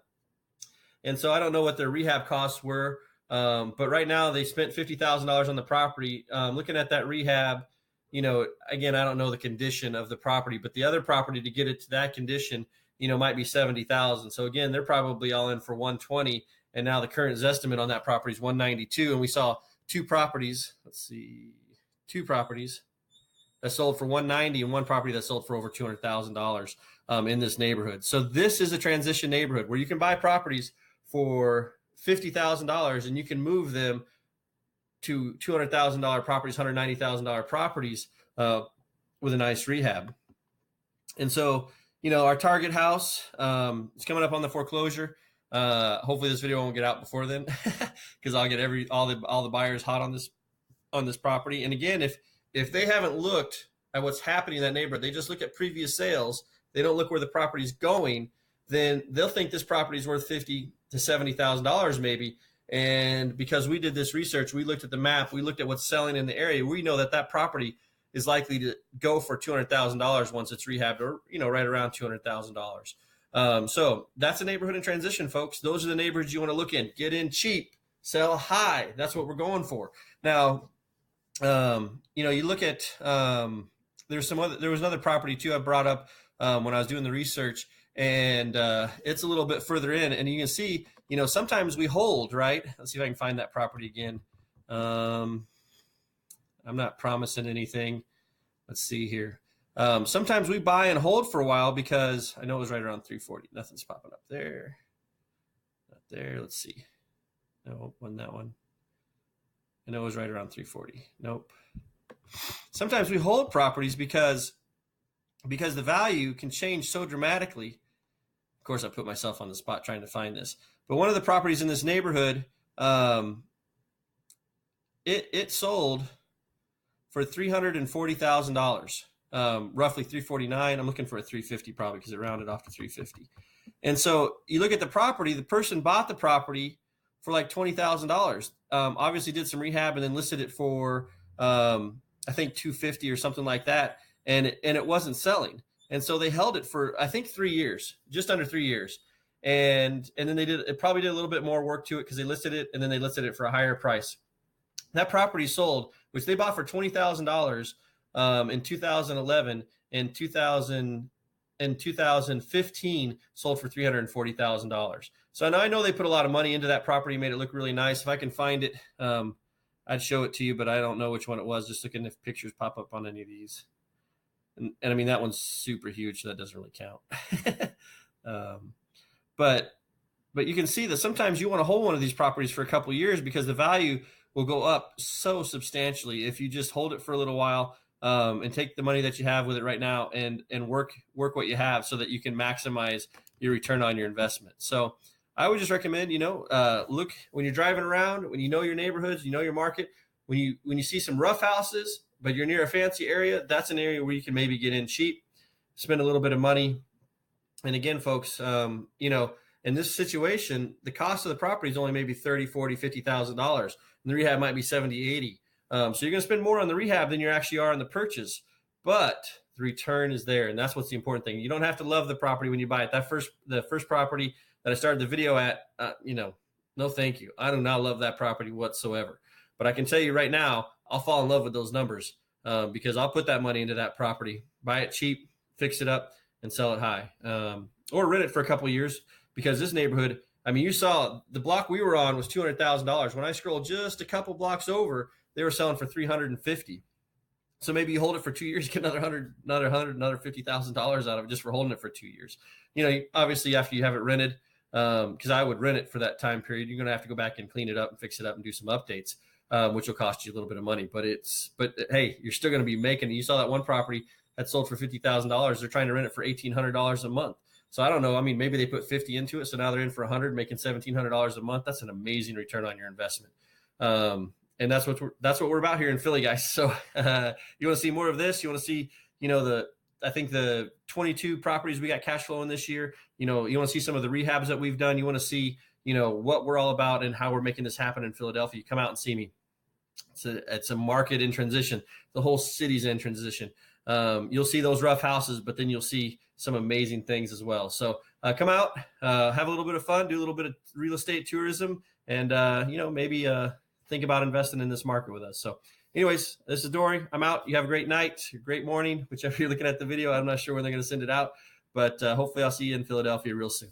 And 1.06 1.18
so 1.18 1.32
I 1.32 1.40
don't 1.40 1.54
know 1.54 1.64
what 1.64 1.78
their 1.78 1.90
rehab 1.90 2.28
costs 2.28 2.66
were, 2.66 3.00
um, 3.30 3.74
but 3.78 3.90
right 3.90 4.08
now 4.08 4.30
they 4.30 4.44
spent 4.44 4.74
fifty 4.74 4.96
thousand 4.96 5.28
dollars 5.28 5.48
on 5.48 5.56
the 5.56 5.64
property. 5.64 6.26
Um, 6.34 6.54
looking 6.58 6.76
at 6.76 6.90
that 6.90 7.08
rehab, 7.08 7.64
you 8.12 8.22
know, 8.22 8.46
again 8.70 8.94
I 8.94 9.06
don't 9.06 9.18
know 9.18 9.32
the 9.32 9.38
condition 9.38 9.96
of 9.96 10.10
the 10.10 10.18
property, 10.18 10.58
but 10.58 10.74
the 10.74 10.84
other 10.84 11.02
property 11.02 11.42
to 11.42 11.50
get 11.50 11.70
it 11.70 11.80
to 11.84 11.90
that 11.92 12.14
condition, 12.14 12.66
you 13.00 13.08
know, 13.08 13.18
might 13.18 13.38
be 13.38 13.46
seventy 13.46 13.86
thousand. 13.86 14.32
So 14.32 14.48
again, 14.48 14.74
they're 14.74 14.84
probably 14.84 15.32
all 15.32 15.50
in 15.50 15.62
for 15.62 15.76
one 15.76 15.98
twenty, 15.98 16.46
and 16.74 16.86
now 16.86 17.00
the 17.00 17.08
current 17.08 17.42
estimate 17.44 17.80
on 17.80 17.90
that 17.90 18.04
property 18.04 18.34
is 18.34 18.42
one 18.42 18.58
ninety 18.58 18.86
two, 18.86 19.12
and 19.12 19.22
we 19.22 19.28
saw 19.28 19.58
two 19.88 20.04
properties. 20.04 20.74
Let's 20.86 21.00
see, 21.00 21.52
two 22.08 22.24
properties 22.24 22.82
that 23.64 23.72
sold 23.72 23.98
for 23.98 24.06
190 24.06 24.62
and 24.62 24.72
one 24.72 24.84
property 24.84 25.14
that 25.14 25.24
sold 25.24 25.48
for 25.48 25.56
over 25.56 25.70
$200,000 25.70 26.76
um, 27.08 27.28
in 27.28 27.40
this 27.40 27.58
neighborhood. 27.58 28.04
So 28.04 28.22
this 28.22 28.60
is 28.60 28.74
a 28.74 28.78
transition 28.78 29.30
neighborhood 29.30 29.70
where 29.70 29.80
you 29.80 29.86
can 29.86 29.98
buy 29.98 30.16
properties 30.16 30.74
for 31.06 31.76
$50,000 32.06 33.08
and 33.08 33.18
you 33.18 33.24
can 33.24 33.42
move 33.42 33.72
them 33.72 34.04
to 35.04 35.34
$200,000 35.36 36.26
properties, 36.26 36.58
$190,000 36.58 37.48
properties 37.48 38.08
uh, 38.38 38.64
with 39.22 39.34
a 39.34 39.38
nice 39.38 39.66
rehab. 39.68 40.14
And 41.18 41.32
so, 41.32 41.70
you 42.02 42.10
know, 42.10 42.26
our 42.26 42.36
target 42.36 42.74
house 42.74 43.30
um, 43.40 43.92
is 43.96 44.04
coming 44.04 44.24
up 44.24 44.34
on 44.34 44.42
the 44.42 44.50
foreclosure. 44.50 45.16
Uh, 45.54 46.00
hopefully 46.00 46.32
this 46.32 46.42
video 46.42 46.60
won't 46.60 46.74
get 46.74 46.84
out 46.84 47.00
before 47.00 47.28
then 47.28 47.46
because 48.20 48.34
I'll 48.34 48.50
get 48.50 48.60
every 48.60 48.90
all 48.90 49.06
the 49.06 49.22
all 49.26 49.44
the 49.44 49.50
buyers 49.50 49.84
hot 49.84 50.02
on 50.02 50.12
this 50.12 50.32
on 50.92 51.06
this 51.06 51.16
property. 51.16 51.64
And 51.64 51.72
again, 51.72 52.02
if 52.02 52.18
if 52.54 52.72
they 52.72 52.88
haven't 52.88 53.16
looked 53.16 53.68
at 53.94 54.02
what's 54.02 54.22
happening 54.22 54.58
in 54.58 54.64
that 54.64 54.74
neighborhood, 54.74 55.04
they 55.04 55.12
just 55.12 55.30
look 55.30 55.44
at 55.44 55.54
previous 55.54 55.96
sales. 55.96 56.44
They 56.74 56.82
don't 56.82 56.98
look 56.98 57.12
where 57.12 57.20
the 57.20 57.28
property's 57.28 57.72
going. 57.72 58.32
Then 58.68 59.04
they'll 59.10 59.30
think 59.30 59.52
this 59.52 59.64
property 59.64 60.00
is 60.00 60.08
worth 60.08 60.28
fifty 60.28 60.72
to 60.90 60.98
seventy 60.98 61.34
thousand 61.34 61.66
dollars 61.66 62.00
maybe. 62.00 62.38
And 62.70 63.38
because 63.38 63.68
we 63.68 63.78
did 63.78 63.94
this 63.94 64.16
research, 64.16 64.54
we 64.54 64.64
looked 64.64 64.84
at 64.84 64.90
the 64.90 64.98
map, 64.98 65.34
we 65.34 65.44
looked 65.44 65.60
at 65.60 65.68
what's 65.68 65.88
selling 65.88 66.16
in 66.16 66.26
the 66.26 66.36
area. 66.36 66.66
We 66.66 66.82
know 66.82 66.98
that 66.98 67.12
that 67.12 67.30
property 67.30 67.78
is 68.14 68.26
likely 68.26 68.58
to 68.60 68.76
go 69.00 69.20
for 69.20 69.38
two 69.38 69.52
hundred 69.52 69.70
thousand 69.70 70.00
dollars 70.00 70.32
once 70.34 70.52
it's 70.52 70.68
rehabbed, 70.68 71.00
or 71.00 71.20
you 71.30 71.38
know, 71.38 71.50
right 71.50 71.66
around 71.66 71.92
two 71.92 72.06
hundred 72.06 72.24
thousand 72.24 72.56
dollars. 72.56 72.96
Um, 73.34 73.68
so 73.68 74.08
that's 74.16 74.42
a 74.42 74.46
neighborhood 74.46 74.76
in 74.76 74.82
transition, 74.82 75.28
folks. 75.28 75.60
Those 75.60 75.86
are 75.86 75.90
the 75.90 75.96
neighborhoods 75.96 76.34
you 76.34 76.40
want 76.40 76.52
to 76.52 76.58
look 76.58 76.74
in. 76.74 76.92
Get 76.96 77.14
in 77.14 77.30
cheap, 77.30 77.72
sell 78.02 78.38
high. 78.38 78.94
That's 78.96 79.16
what 79.16 79.28
we're 79.28 79.34
going 79.34 79.64
for. 79.64 79.92
Now, 80.24 80.70
um, 81.42 82.02
you 82.16 82.24
know, 82.24 82.30
you 82.30 82.44
look 82.44 82.62
at 82.62 82.96
um, 83.02 83.70
there's 84.08 84.28
some 84.28 84.40
other 84.40 84.58
there 84.58 84.70
was 84.70 84.82
another 84.82 85.00
property 85.00 85.36
too 85.36 85.54
I 85.54 85.58
brought 85.58 85.88
up 85.88 86.10
um, 86.40 86.64
when 86.64 86.74
I 86.74 86.78
was 86.78 86.88
doing 86.88 87.04
the 87.04 87.12
research, 87.12 87.68
and 87.96 88.56
uh, 88.56 88.90
it's 89.04 89.24
a 89.24 89.28
little 89.28 89.46
bit 89.46 89.64
further 89.64 89.92
in, 89.92 90.14
and 90.14 90.30
you 90.30 90.38
can 90.38 90.48
see, 90.48 90.86
you 91.10 91.18
know, 91.18 91.26
sometimes 91.26 91.76
we 91.76 91.86
hold 91.86 92.34
right. 92.34 92.64
Let's 92.78 92.92
see 92.92 93.00
if 93.00 93.04
I 93.04 93.08
can 93.08 93.16
find 93.16 93.40
that 93.40 93.52
property 93.52 93.88
again. 93.88 94.20
Um, 94.70 95.48
I'm 96.66 96.78
not 96.78 97.00
promising 97.00 97.48
anything. 97.48 98.04
Let's 98.68 98.82
see 98.82 99.08
here. 99.08 99.40
Um, 99.76 100.06
sometimes 100.06 100.50
we 100.50 100.60
buy 100.60 100.88
and 100.88 101.00
hold 101.00 101.32
for 101.32 101.42
a 101.42 101.46
while 101.46 101.72
because 101.72 102.36
I 102.40 102.46
know 102.46 102.58
it 102.58 102.62
was 102.62 102.72
right 102.72 102.82
around 102.82 103.02
340. 103.02 103.50
Nothing's 103.54 103.84
popping 103.84 104.12
up 104.14 104.22
there. 104.30 104.78
Not 105.90 106.02
there. 106.10 106.38
Let's 106.40 106.58
see. 106.58 106.86
No, 107.66 107.94
wasn't 108.00 108.20
that 108.20 108.34
one. 108.34 108.54
I 109.88 109.92
know 109.92 110.02
it 110.02 110.06
was 110.06 110.16
right 110.16 110.30
around 110.30 110.50
340. 110.50 111.06
Nope. 111.20 111.52
Sometimes 112.72 113.10
we 113.10 113.18
hold 113.18 113.52
properties 113.52 113.96
because 113.96 114.54
because 115.48 115.76
the 115.76 115.82
value 115.82 116.34
can 116.34 116.50
change 116.50 116.90
so 116.90 117.06
dramatically. 117.06 117.80
Of 118.60 118.64
course, 118.64 118.84
I 118.84 118.90
put 118.90 119.06
myself 119.06 119.42
on 119.42 119.50
the 119.50 119.56
spot 119.56 119.84
trying 119.84 120.02
to 120.02 120.08
find 120.08 120.38
this. 120.38 120.56
But 120.88 120.96
one 120.96 121.10
of 121.10 121.16
the 121.16 121.22
properties 121.22 121.62
in 121.62 121.68
this 121.68 121.84
neighborhood, 121.84 122.46
um, 122.78 123.44
it 125.06 125.28
it 125.34 125.52
sold 125.52 126.04
for 127.10 127.26
three 127.26 127.50
hundred 127.50 127.76
and 127.76 127.90
forty 127.90 128.14
thousand 128.14 128.54
dollars 128.54 129.06
um, 129.34 129.72
roughly 129.74 130.04
349. 130.04 130.80
I'm 130.80 130.86
looking 130.86 131.06
for 131.06 131.18
a 131.18 131.22
350 131.22 131.74
probably 131.74 132.00
because 132.00 132.14
it 132.14 132.20
rounded 132.20 132.48
off 132.48 132.64
to 132.64 132.72
350. 132.72 133.30
And 133.84 134.00
so 134.00 134.38
you 134.48 134.62
look 134.62 134.72
at 134.72 134.80
the 134.80 134.88
property, 134.88 135.34
the 135.34 135.44
person 135.44 135.82
bought 135.82 136.08
the 136.08 136.14
property 136.16 136.80
for 137.22 137.34
like 137.34 137.50
$20,000. 137.50 138.52
Um, 138.72 138.96
obviously 138.98 139.34
did 139.34 139.48
some 139.48 139.60
rehab 139.60 139.96
and 139.96 140.04
then 140.04 140.14
listed 140.14 140.40
it 140.40 140.52
for, 140.52 141.10
um, 141.40 142.02
I 142.28 142.32
think 142.32 142.54
250 142.54 143.12
or 143.12 143.18
something 143.18 143.44
like 143.44 143.66
that. 143.66 143.98
And 144.26 144.48
it, 144.48 144.60
and 144.64 144.78
it 144.78 144.86
wasn't 144.86 145.18
selling. 145.18 145.62
And 145.90 146.02
so 146.02 146.18
they 146.18 146.30
held 146.30 146.56
it 146.56 146.66
for, 146.66 146.96
I 147.00 147.08
think 147.08 147.28
three 147.28 147.52
years, 147.52 147.98
just 148.10 148.32
under 148.32 148.46
three 148.46 148.66
years. 148.66 149.00
and 149.44 150.10
and 150.18 150.30
then 150.30 150.38
they 150.38 150.46
did 150.46 150.62
it 150.62 150.80
probably 150.80 151.02
did 151.02 151.12
a 151.12 151.14
little 151.14 151.30
bit 151.30 151.44
more 151.44 151.64
work 151.66 151.86
to 151.86 152.00
it 152.00 152.04
because 152.04 152.16
they 152.18 152.24
listed 152.24 152.54
it 152.54 152.70
and 152.74 152.82
then 152.82 152.90
they 152.90 153.00
listed 153.00 153.26
it 153.26 153.36
for 153.36 153.46
a 153.46 153.52
higher 153.52 153.76
price. 153.76 154.18
That 154.94 155.10
property 155.10 155.48
sold, 155.48 155.94
which 156.12 156.26
they 156.26 156.36
bought 156.36 156.56
for 156.56 156.64
twenty 156.64 156.90
thousand 156.90 157.26
um, 158.16 158.50
in 158.50 158.62
2011 158.62 159.64
and 159.92 160.14
2000 160.14 161.10
in 161.60 161.76
2015 161.76 163.18
sold 163.34 163.62
for 163.62 163.70
$340,000. 163.70 165.10
So 165.32 165.50
now 165.50 165.60
I 165.60 165.68
know 165.68 165.82
they 165.82 165.92
put 165.92 166.06
a 166.06 166.10
lot 166.10 166.26
of 166.26 166.32
money 166.32 166.54
into 166.54 166.68
that 166.68 166.84
property, 166.84 167.18
made 167.18 167.32
it 167.32 167.38
look 167.38 167.54
really 167.54 167.74
nice. 167.74 168.02
If 168.02 168.08
I 168.08 168.18
can 168.18 168.30
find 168.30 168.64
it, 168.64 168.74
um, 169.00 169.36
I'd 169.88 170.02
show 170.02 170.24
it 170.24 170.34
to 170.34 170.44
you, 170.44 170.56
but 170.56 170.70
I 170.70 170.80
don't 170.80 170.98
know 170.98 171.12
which 171.12 171.28
one 171.28 171.40
it 171.40 171.46
was. 171.46 171.68
Just 171.68 171.84
looking 171.84 172.06
if 172.06 172.22
pictures 172.22 172.54
pop 172.58 172.78
up 172.78 172.94
on 172.94 173.08
any 173.08 173.22
of 173.22 173.28
these. 173.28 173.66
And, 174.58 174.74
and 174.82 174.92
I 174.92 174.96
mean, 174.96 175.08
that 175.08 175.22
one's 175.22 175.40
super 175.40 175.90
huge, 175.90 176.22
so 176.22 176.30
that 176.30 176.38
doesn't 176.38 176.56
really 176.56 176.72
count. 176.74 177.02
um, 178.26 178.74
but 179.38 179.72
but 180.36 180.48
you 180.48 180.54
can 180.54 180.68
see 180.68 180.88
that 180.88 180.98
sometimes 180.98 181.40
you 181.40 181.50
want 181.50 181.60
to 181.60 181.64
hold 181.64 181.86
one 181.86 181.94
of 181.94 182.02
these 182.02 182.14
properties 182.14 182.52
for 182.52 182.62
a 182.62 182.68
couple 182.68 182.92
years 182.94 183.22
because 183.22 183.46
the 183.46 183.54
value 183.54 184.04
will 184.34 184.46
go 184.46 184.64
up 184.64 184.94
so 184.98 185.44
substantially 185.44 186.26
if 186.26 186.40
you 186.40 186.50
just 186.50 186.72
hold 186.72 186.92
it 186.92 187.02
for 187.02 187.14
a 187.14 187.18
little 187.18 187.36
while 187.36 187.76
um, 188.04 188.44
and 188.44 188.54
take 188.54 188.76
the 188.76 188.84
money 188.84 189.02
that 189.02 189.18
you 189.18 189.26
have 189.26 189.48
with 189.48 189.58
it 189.58 189.64
right 189.64 189.80
now 189.80 190.10
and 190.14 190.44
and 190.52 190.68
work 190.68 190.94
work 191.16 191.36
what 191.36 191.48
you 191.48 191.56
have 191.56 191.86
so 191.86 191.96
that 191.96 192.10
you 192.10 192.20
can 192.22 192.36
maximize 192.36 193.08
your 193.40 193.52
return 193.52 193.82
on 193.82 193.98
your 193.98 194.06
investment. 194.06 194.56
So 194.60 194.98
I 195.36 195.48
would 195.48 195.58
just 195.58 195.72
recommend 195.72 196.12
you 196.12 196.20
know 196.20 196.44
uh, 196.52 196.84
look 196.90 197.14
when 197.32 197.46
you're 197.46 197.54
driving 197.54 197.84
around 197.84 198.30
when 198.30 198.42
you 198.42 198.50
know 198.50 198.62
your 198.62 198.76
neighborhoods, 198.76 199.26
you 199.26 199.32
know 199.32 199.40
your 199.40 199.54
market. 199.54 199.90
When 200.26 200.38
you 200.38 200.58
when 200.64 200.78
you 200.78 200.84
see 200.84 201.00
some 201.00 201.18
rough 201.18 201.42
houses, 201.42 202.02
but 202.22 202.36
you're 202.36 202.46
near 202.46 202.64
a 202.64 202.68
fancy 202.68 203.08
area, 203.08 203.46
that's 203.48 203.72
an 203.72 203.80
area 203.80 204.04
where 204.04 204.14
you 204.14 204.22
can 204.22 204.34
maybe 204.34 204.58
get 204.58 204.74
in 204.74 204.86
cheap, 204.86 205.24
spend 205.76 206.02
a 206.02 206.04
little 206.04 206.22
bit 206.22 206.34
of 206.34 206.40
money. 206.40 206.82
And 207.64 207.76
again, 207.76 208.02
folks, 208.02 208.42
um, 208.42 208.90
you 209.00 209.10
know, 209.10 209.32
in 209.64 209.76
this 209.76 209.96
situation, 209.96 210.76
the 210.84 210.92
cost 210.92 211.26
of 211.26 211.30
the 211.30 211.36
property 211.36 211.72
is 211.72 211.78
only 211.78 211.94
maybe 211.94 212.14
30, 212.14 212.48
40, 212.48 212.76
50,000 212.76 213.38
dollars. 213.38 213.78
And 214.04 214.12
the 214.12 214.16
rehab 214.16 214.40
might 214.40 214.56
be 214.56 214.62
70, 214.62 215.16
80. 215.16 215.40
Um, 215.74 215.96
so 215.96 216.06
you're 216.06 216.12
going 216.12 216.22
to 216.22 216.26
spend 216.26 216.44
more 216.44 216.60
on 216.60 216.68
the 216.68 216.76
rehab 216.76 217.10
than 217.10 217.20
you 217.20 217.30
actually 217.30 217.58
are 217.58 217.72
on 217.72 217.80
the 217.80 217.86
purchase, 217.86 218.44
but 218.86 219.26
the 219.58 219.64
return 219.64 220.12
is 220.12 220.24
there, 220.24 220.50
and 220.50 220.58
that's 220.58 220.76
what's 220.76 220.90
the 220.90 220.96
important 220.96 221.26
thing. 221.26 221.40
You 221.40 221.50
don't 221.50 221.64
have 221.64 221.78
to 221.78 221.84
love 221.84 222.08
the 222.08 222.16
property 222.16 222.52
when 222.52 222.60
you 222.60 222.68
buy 222.68 222.84
it. 222.84 222.92
That 222.92 223.10
first, 223.10 223.32
the 223.48 223.64
first 223.64 223.88
property 223.88 224.36
that 224.64 224.70
I 224.72 224.76
started 224.76 225.02
the 225.02 225.08
video 225.08 225.36
at, 225.36 225.62
uh, 225.80 225.94
you 226.04 226.14
know, 226.14 226.36
no, 226.78 226.90
thank 226.90 227.22
you. 227.22 227.32
I 227.40 227.50
do 227.50 227.58
not 227.58 227.82
love 227.82 228.00
that 228.00 228.20
property 228.20 228.52
whatsoever. 228.52 229.20
But 229.58 229.66
I 229.66 229.72
can 229.72 229.86
tell 229.86 230.00
you 230.00 230.14
right 230.14 230.30
now, 230.30 230.68
I'll 230.92 231.00
fall 231.00 231.24
in 231.24 231.30
love 231.30 231.44
with 231.44 231.54
those 231.54 231.72
numbers 231.74 232.14
um, 232.46 232.72
because 232.72 232.96
I'll 232.96 233.12
put 233.12 233.26
that 233.26 233.42
money 233.42 233.64
into 233.64 233.74
that 233.74 233.98
property, 233.98 234.44
buy 234.64 234.82
it 234.82 234.92
cheap, 234.92 235.28
fix 235.58 235.82
it 235.82 235.88
up, 235.88 236.12
and 236.44 236.54
sell 236.54 236.74
it 236.74 236.80
high, 236.80 237.10
um, 237.24 237.70
or 237.92 238.08
rent 238.08 238.24
it 238.24 238.32
for 238.32 238.42
a 238.42 238.46
couple 238.46 238.70
years. 238.70 239.02
Because 239.34 239.60
this 239.60 239.74
neighborhood, 239.74 240.20
I 240.46 240.52
mean, 240.52 240.64
you 240.64 240.72
saw 240.72 241.22
the 241.32 241.40
block 241.40 241.68
we 241.68 241.82
were 241.82 241.96
on 241.96 242.16
was 242.16 242.28
two 242.28 242.42
hundred 242.42 242.60
thousand 242.60 242.86
dollars. 242.86 243.16
When 243.16 243.26
I 243.26 243.32
scrolled 243.32 243.66
just 243.66 244.02
a 244.02 244.06
couple 244.06 244.36
blocks 244.36 244.70
over, 244.70 245.10
they 245.36 245.44
were 245.44 245.52
selling 245.52 245.78
for 245.78 245.86
350 245.86 246.84
so 247.64 247.72
maybe 247.72 247.94
you 247.94 248.00
hold 248.02 248.18
it 248.18 248.24
for 248.24 248.32
two 248.32 248.46
years, 248.46 248.68
get 248.70 248.84
another 248.84 249.00
hundred, 249.00 249.34
another 249.46 249.70
hundred, 249.70 249.96
another 249.96 250.18
fifty 250.18 250.42
thousand 250.42 250.74
dollars 250.74 251.08
out 251.08 251.18
of 251.18 251.26
it 251.26 251.30
just 251.30 251.42
for 251.42 251.52
holding 251.52 251.72
it 251.72 251.80
for 251.80 251.90
two 251.90 252.08
years. 252.08 252.38
You 252.76 252.84
know, 252.84 253.02
obviously 253.14 253.56
after 253.56 253.76
you 253.76 253.84
have 253.84 253.96
it 253.96 254.00
rented, 254.00 254.38
because 254.72 255.32
um, 255.32 255.32
I 255.32 255.44
would 255.44 255.62
rent 255.62 255.78
it 255.78 255.90
for 255.90 256.00
that 256.00 256.20
time 256.20 256.42
period, 256.42 256.68
you're 256.68 256.78
going 256.78 256.88
to 256.88 256.92
have 256.92 257.04
to 257.04 257.08
go 257.08 257.16
back 257.16 257.40
and 257.40 257.50
clean 257.50 257.70
it 257.70 257.78
up 257.78 257.92
and 257.92 258.00
fix 258.00 258.20
it 258.20 258.26
up 258.26 258.36
and 258.36 258.44
do 258.44 258.52
some 258.52 258.68
updates, 258.68 259.16
um, 259.52 259.76
which 259.76 259.88
will 259.88 259.94
cost 259.96 260.26
you 260.26 260.32
a 260.32 260.34
little 260.34 260.50
bit 260.50 260.58
of 260.58 260.64
money. 260.64 260.90
But 260.92 261.06
it's, 261.06 261.52
but 261.58 261.74
hey, 261.90 262.18
you're 262.22 262.34
still 262.34 262.50
going 262.50 262.62
to 262.62 262.66
be 262.66 262.76
making. 262.76 263.12
You 263.12 263.24
saw 263.24 263.38
that 263.38 263.50
one 263.50 263.64
property 263.64 264.04
that 264.36 264.50
sold 264.50 264.68
for 264.68 264.76
fifty 264.76 264.98
thousand 264.98 265.30
dollars. 265.30 265.62
They're 265.62 265.70
trying 265.70 265.88
to 265.88 265.94
rent 265.94 266.06
it 266.06 266.14
for 266.14 266.24
eighteen 266.24 266.52
hundred 266.52 266.74
dollars 266.74 267.06
a 267.06 267.10
month. 267.10 267.38
So 267.70 267.82
I 267.82 267.90
don't 267.90 268.02
know. 268.02 268.18
I 268.18 268.22
mean, 268.22 268.38
maybe 268.38 268.58
they 268.58 268.66
put 268.66 268.90
fifty 268.90 269.16
into 269.16 269.40
it, 269.40 269.46
so 269.46 269.56
now 269.56 269.72
they're 269.72 269.82
in 269.82 269.90
for 269.90 270.04
a 270.04 270.08
hundred, 270.08 270.36
making 270.36 270.58
seventeen 270.58 270.96
hundred 270.96 271.12
dollars 271.12 271.38
a 271.38 271.42
month. 271.42 271.64
That's 271.66 271.82
an 271.82 271.90
amazing 271.90 272.36
return 272.36 272.66
on 272.66 272.78
your 272.78 272.88
investment. 272.88 273.34
Um, 273.80 274.34
and 274.60 274.72
that's 274.72 274.88
what 274.88 275.02
we're, 275.02 275.12
that's 275.22 275.42
what 275.42 275.50
we're 275.50 275.60
about 275.60 275.80
here 275.80 275.90
in 275.90 275.98
Philly, 275.98 276.22
guys. 276.22 276.50
So 276.50 276.74
uh, 276.96 277.34
you 277.60 277.68
want 277.68 277.78
to 277.78 277.82
see 277.82 277.92
more 277.92 278.08
of 278.08 278.18
this? 278.18 278.44
You 278.44 278.50
want 278.50 278.60
to 278.60 278.66
see, 278.66 278.90
you 279.20 279.28
know, 279.28 279.44
the 279.44 279.68
I 280.04 280.10
think 280.10 280.32
the 280.32 280.72
22 280.88 281.38
properties 281.38 281.80
we 281.80 281.88
got 281.88 282.02
cash 282.02 282.24
flowing 282.24 282.50
this 282.50 282.68
year. 282.68 282.94
You 283.18 283.26
know, 283.26 283.46
you 283.46 283.58
want 283.58 283.70
to 283.70 283.74
see 283.74 283.80
some 283.80 283.96
of 283.96 284.02
the 284.02 284.10
rehabs 284.10 284.48
that 284.48 284.60
we've 284.60 284.78
done. 284.78 284.98
You 284.98 285.06
want 285.06 285.16
to 285.16 285.24
see, 285.24 285.58
you 285.86 285.94
know, 285.94 286.10
what 286.10 286.46
we're 286.46 286.58
all 286.58 286.72
about 286.72 287.04
and 287.04 287.16
how 287.16 287.32
we're 287.32 287.42
making 287.42 287.64
this 287.64 287.78
happen 287.78 288.04
in 288.04 288.12
Philadelphia. 288.12 288.64
Come 288.68 288.80
out 288.80 288.90
and 288.90 288.98
see 288.98 289.16
me. 289.16 289.32
It's 290.12 290.26
a 290.26 290.54
it's 290.54 290.70
a 290.70 290.76
market 290.76 291.22
in 291.22 291.32
transition. 291.32 291.82
The 292.14 292.22
whole 292.22 292.38
city's 292.38 292.86
in 292.86 292.98
transition. 292.98 293.50
Um, 293.88 294.30
you'll 294.32 294.46
see 294.46 294.62
those 294.62 294.82
rough 294.82 295.02
houses, 295.02 295.40
but 295.40 295.58
then 295.58 295.70
you'll 295.70 295.82
see 295.82 296.20
some 296.36 296.56
amazing 296.56 297.04
things 297.04 297.32
as 297.32 297.44
well. 297.44 297.70
So 297.70 298.00
uh, 298.22 298.34
come 298.34 298.50
out, 298.50 298.72
uh, 299.02 299.32
have 299.32 299.48
a 299.48 299.50
little 299.50 299.66
bit 299.66 299.76
of 299.76 299.86
fun, 299.86 300.08
do 300.08 300.18
a 300.18 300.20
little 300.20 300.34
bit 300.34 300.46
of 300.46 300.56
real 300.76 300.94
estate 300.94 301.28
tourism, 301.28 301.84
and 302.08 302.32
uh, 302.32 302.66
you 302.68 302.78
know 302.78 302.90
maybe 302.92 303.28
uh, 303.28 303.52
think 303.94 304.04
about 304.04 304.24
investing 304.24 304.60
in 304.60 304.70
this 304.70 304.86
market 304.86 305.14
with 305.14 305.22
us. 305.22 305.40
So, 305.40 305.60
anyways, 305.94 306.40
this 306.48 306.64
is 306.64 306.72
Dory. 306.72 307.06
I'm 307.14 307.22
out. 307.22 307.48
You 307.48 307.56
have 307.56 307.66
a 307.66 307.68
great 307.68 307.88
night, 307.88 308.20
great 308.44 308.66
morning, 308.66 309.06
whichever 309.12 309.36
you're 309.40 309.50
looking 309.50 309.68
at 309.68 309.78
the 309.78 309.86
video. 309.86 310.12
I'm 310.12 310.26
not 310.26 310.40
sure 310.40 310.56
when 310.56 310.64
they're 310.64 310.72
going 310.72 310.82
to 310.82 310.88
send 310.88 311.04
it 311.04 311.12
out, 311.12 311.34
but 311.76 312.02
uh, 312.02 312.16
hopefully 312.16 312.44
I'll 312.44 312.50
see 312.50 312.66
you 312.66 312.74
in 312.74 312.84
Philadelphia 312.84 313.36
real 313.36 313.52
soon. 313.52 313.70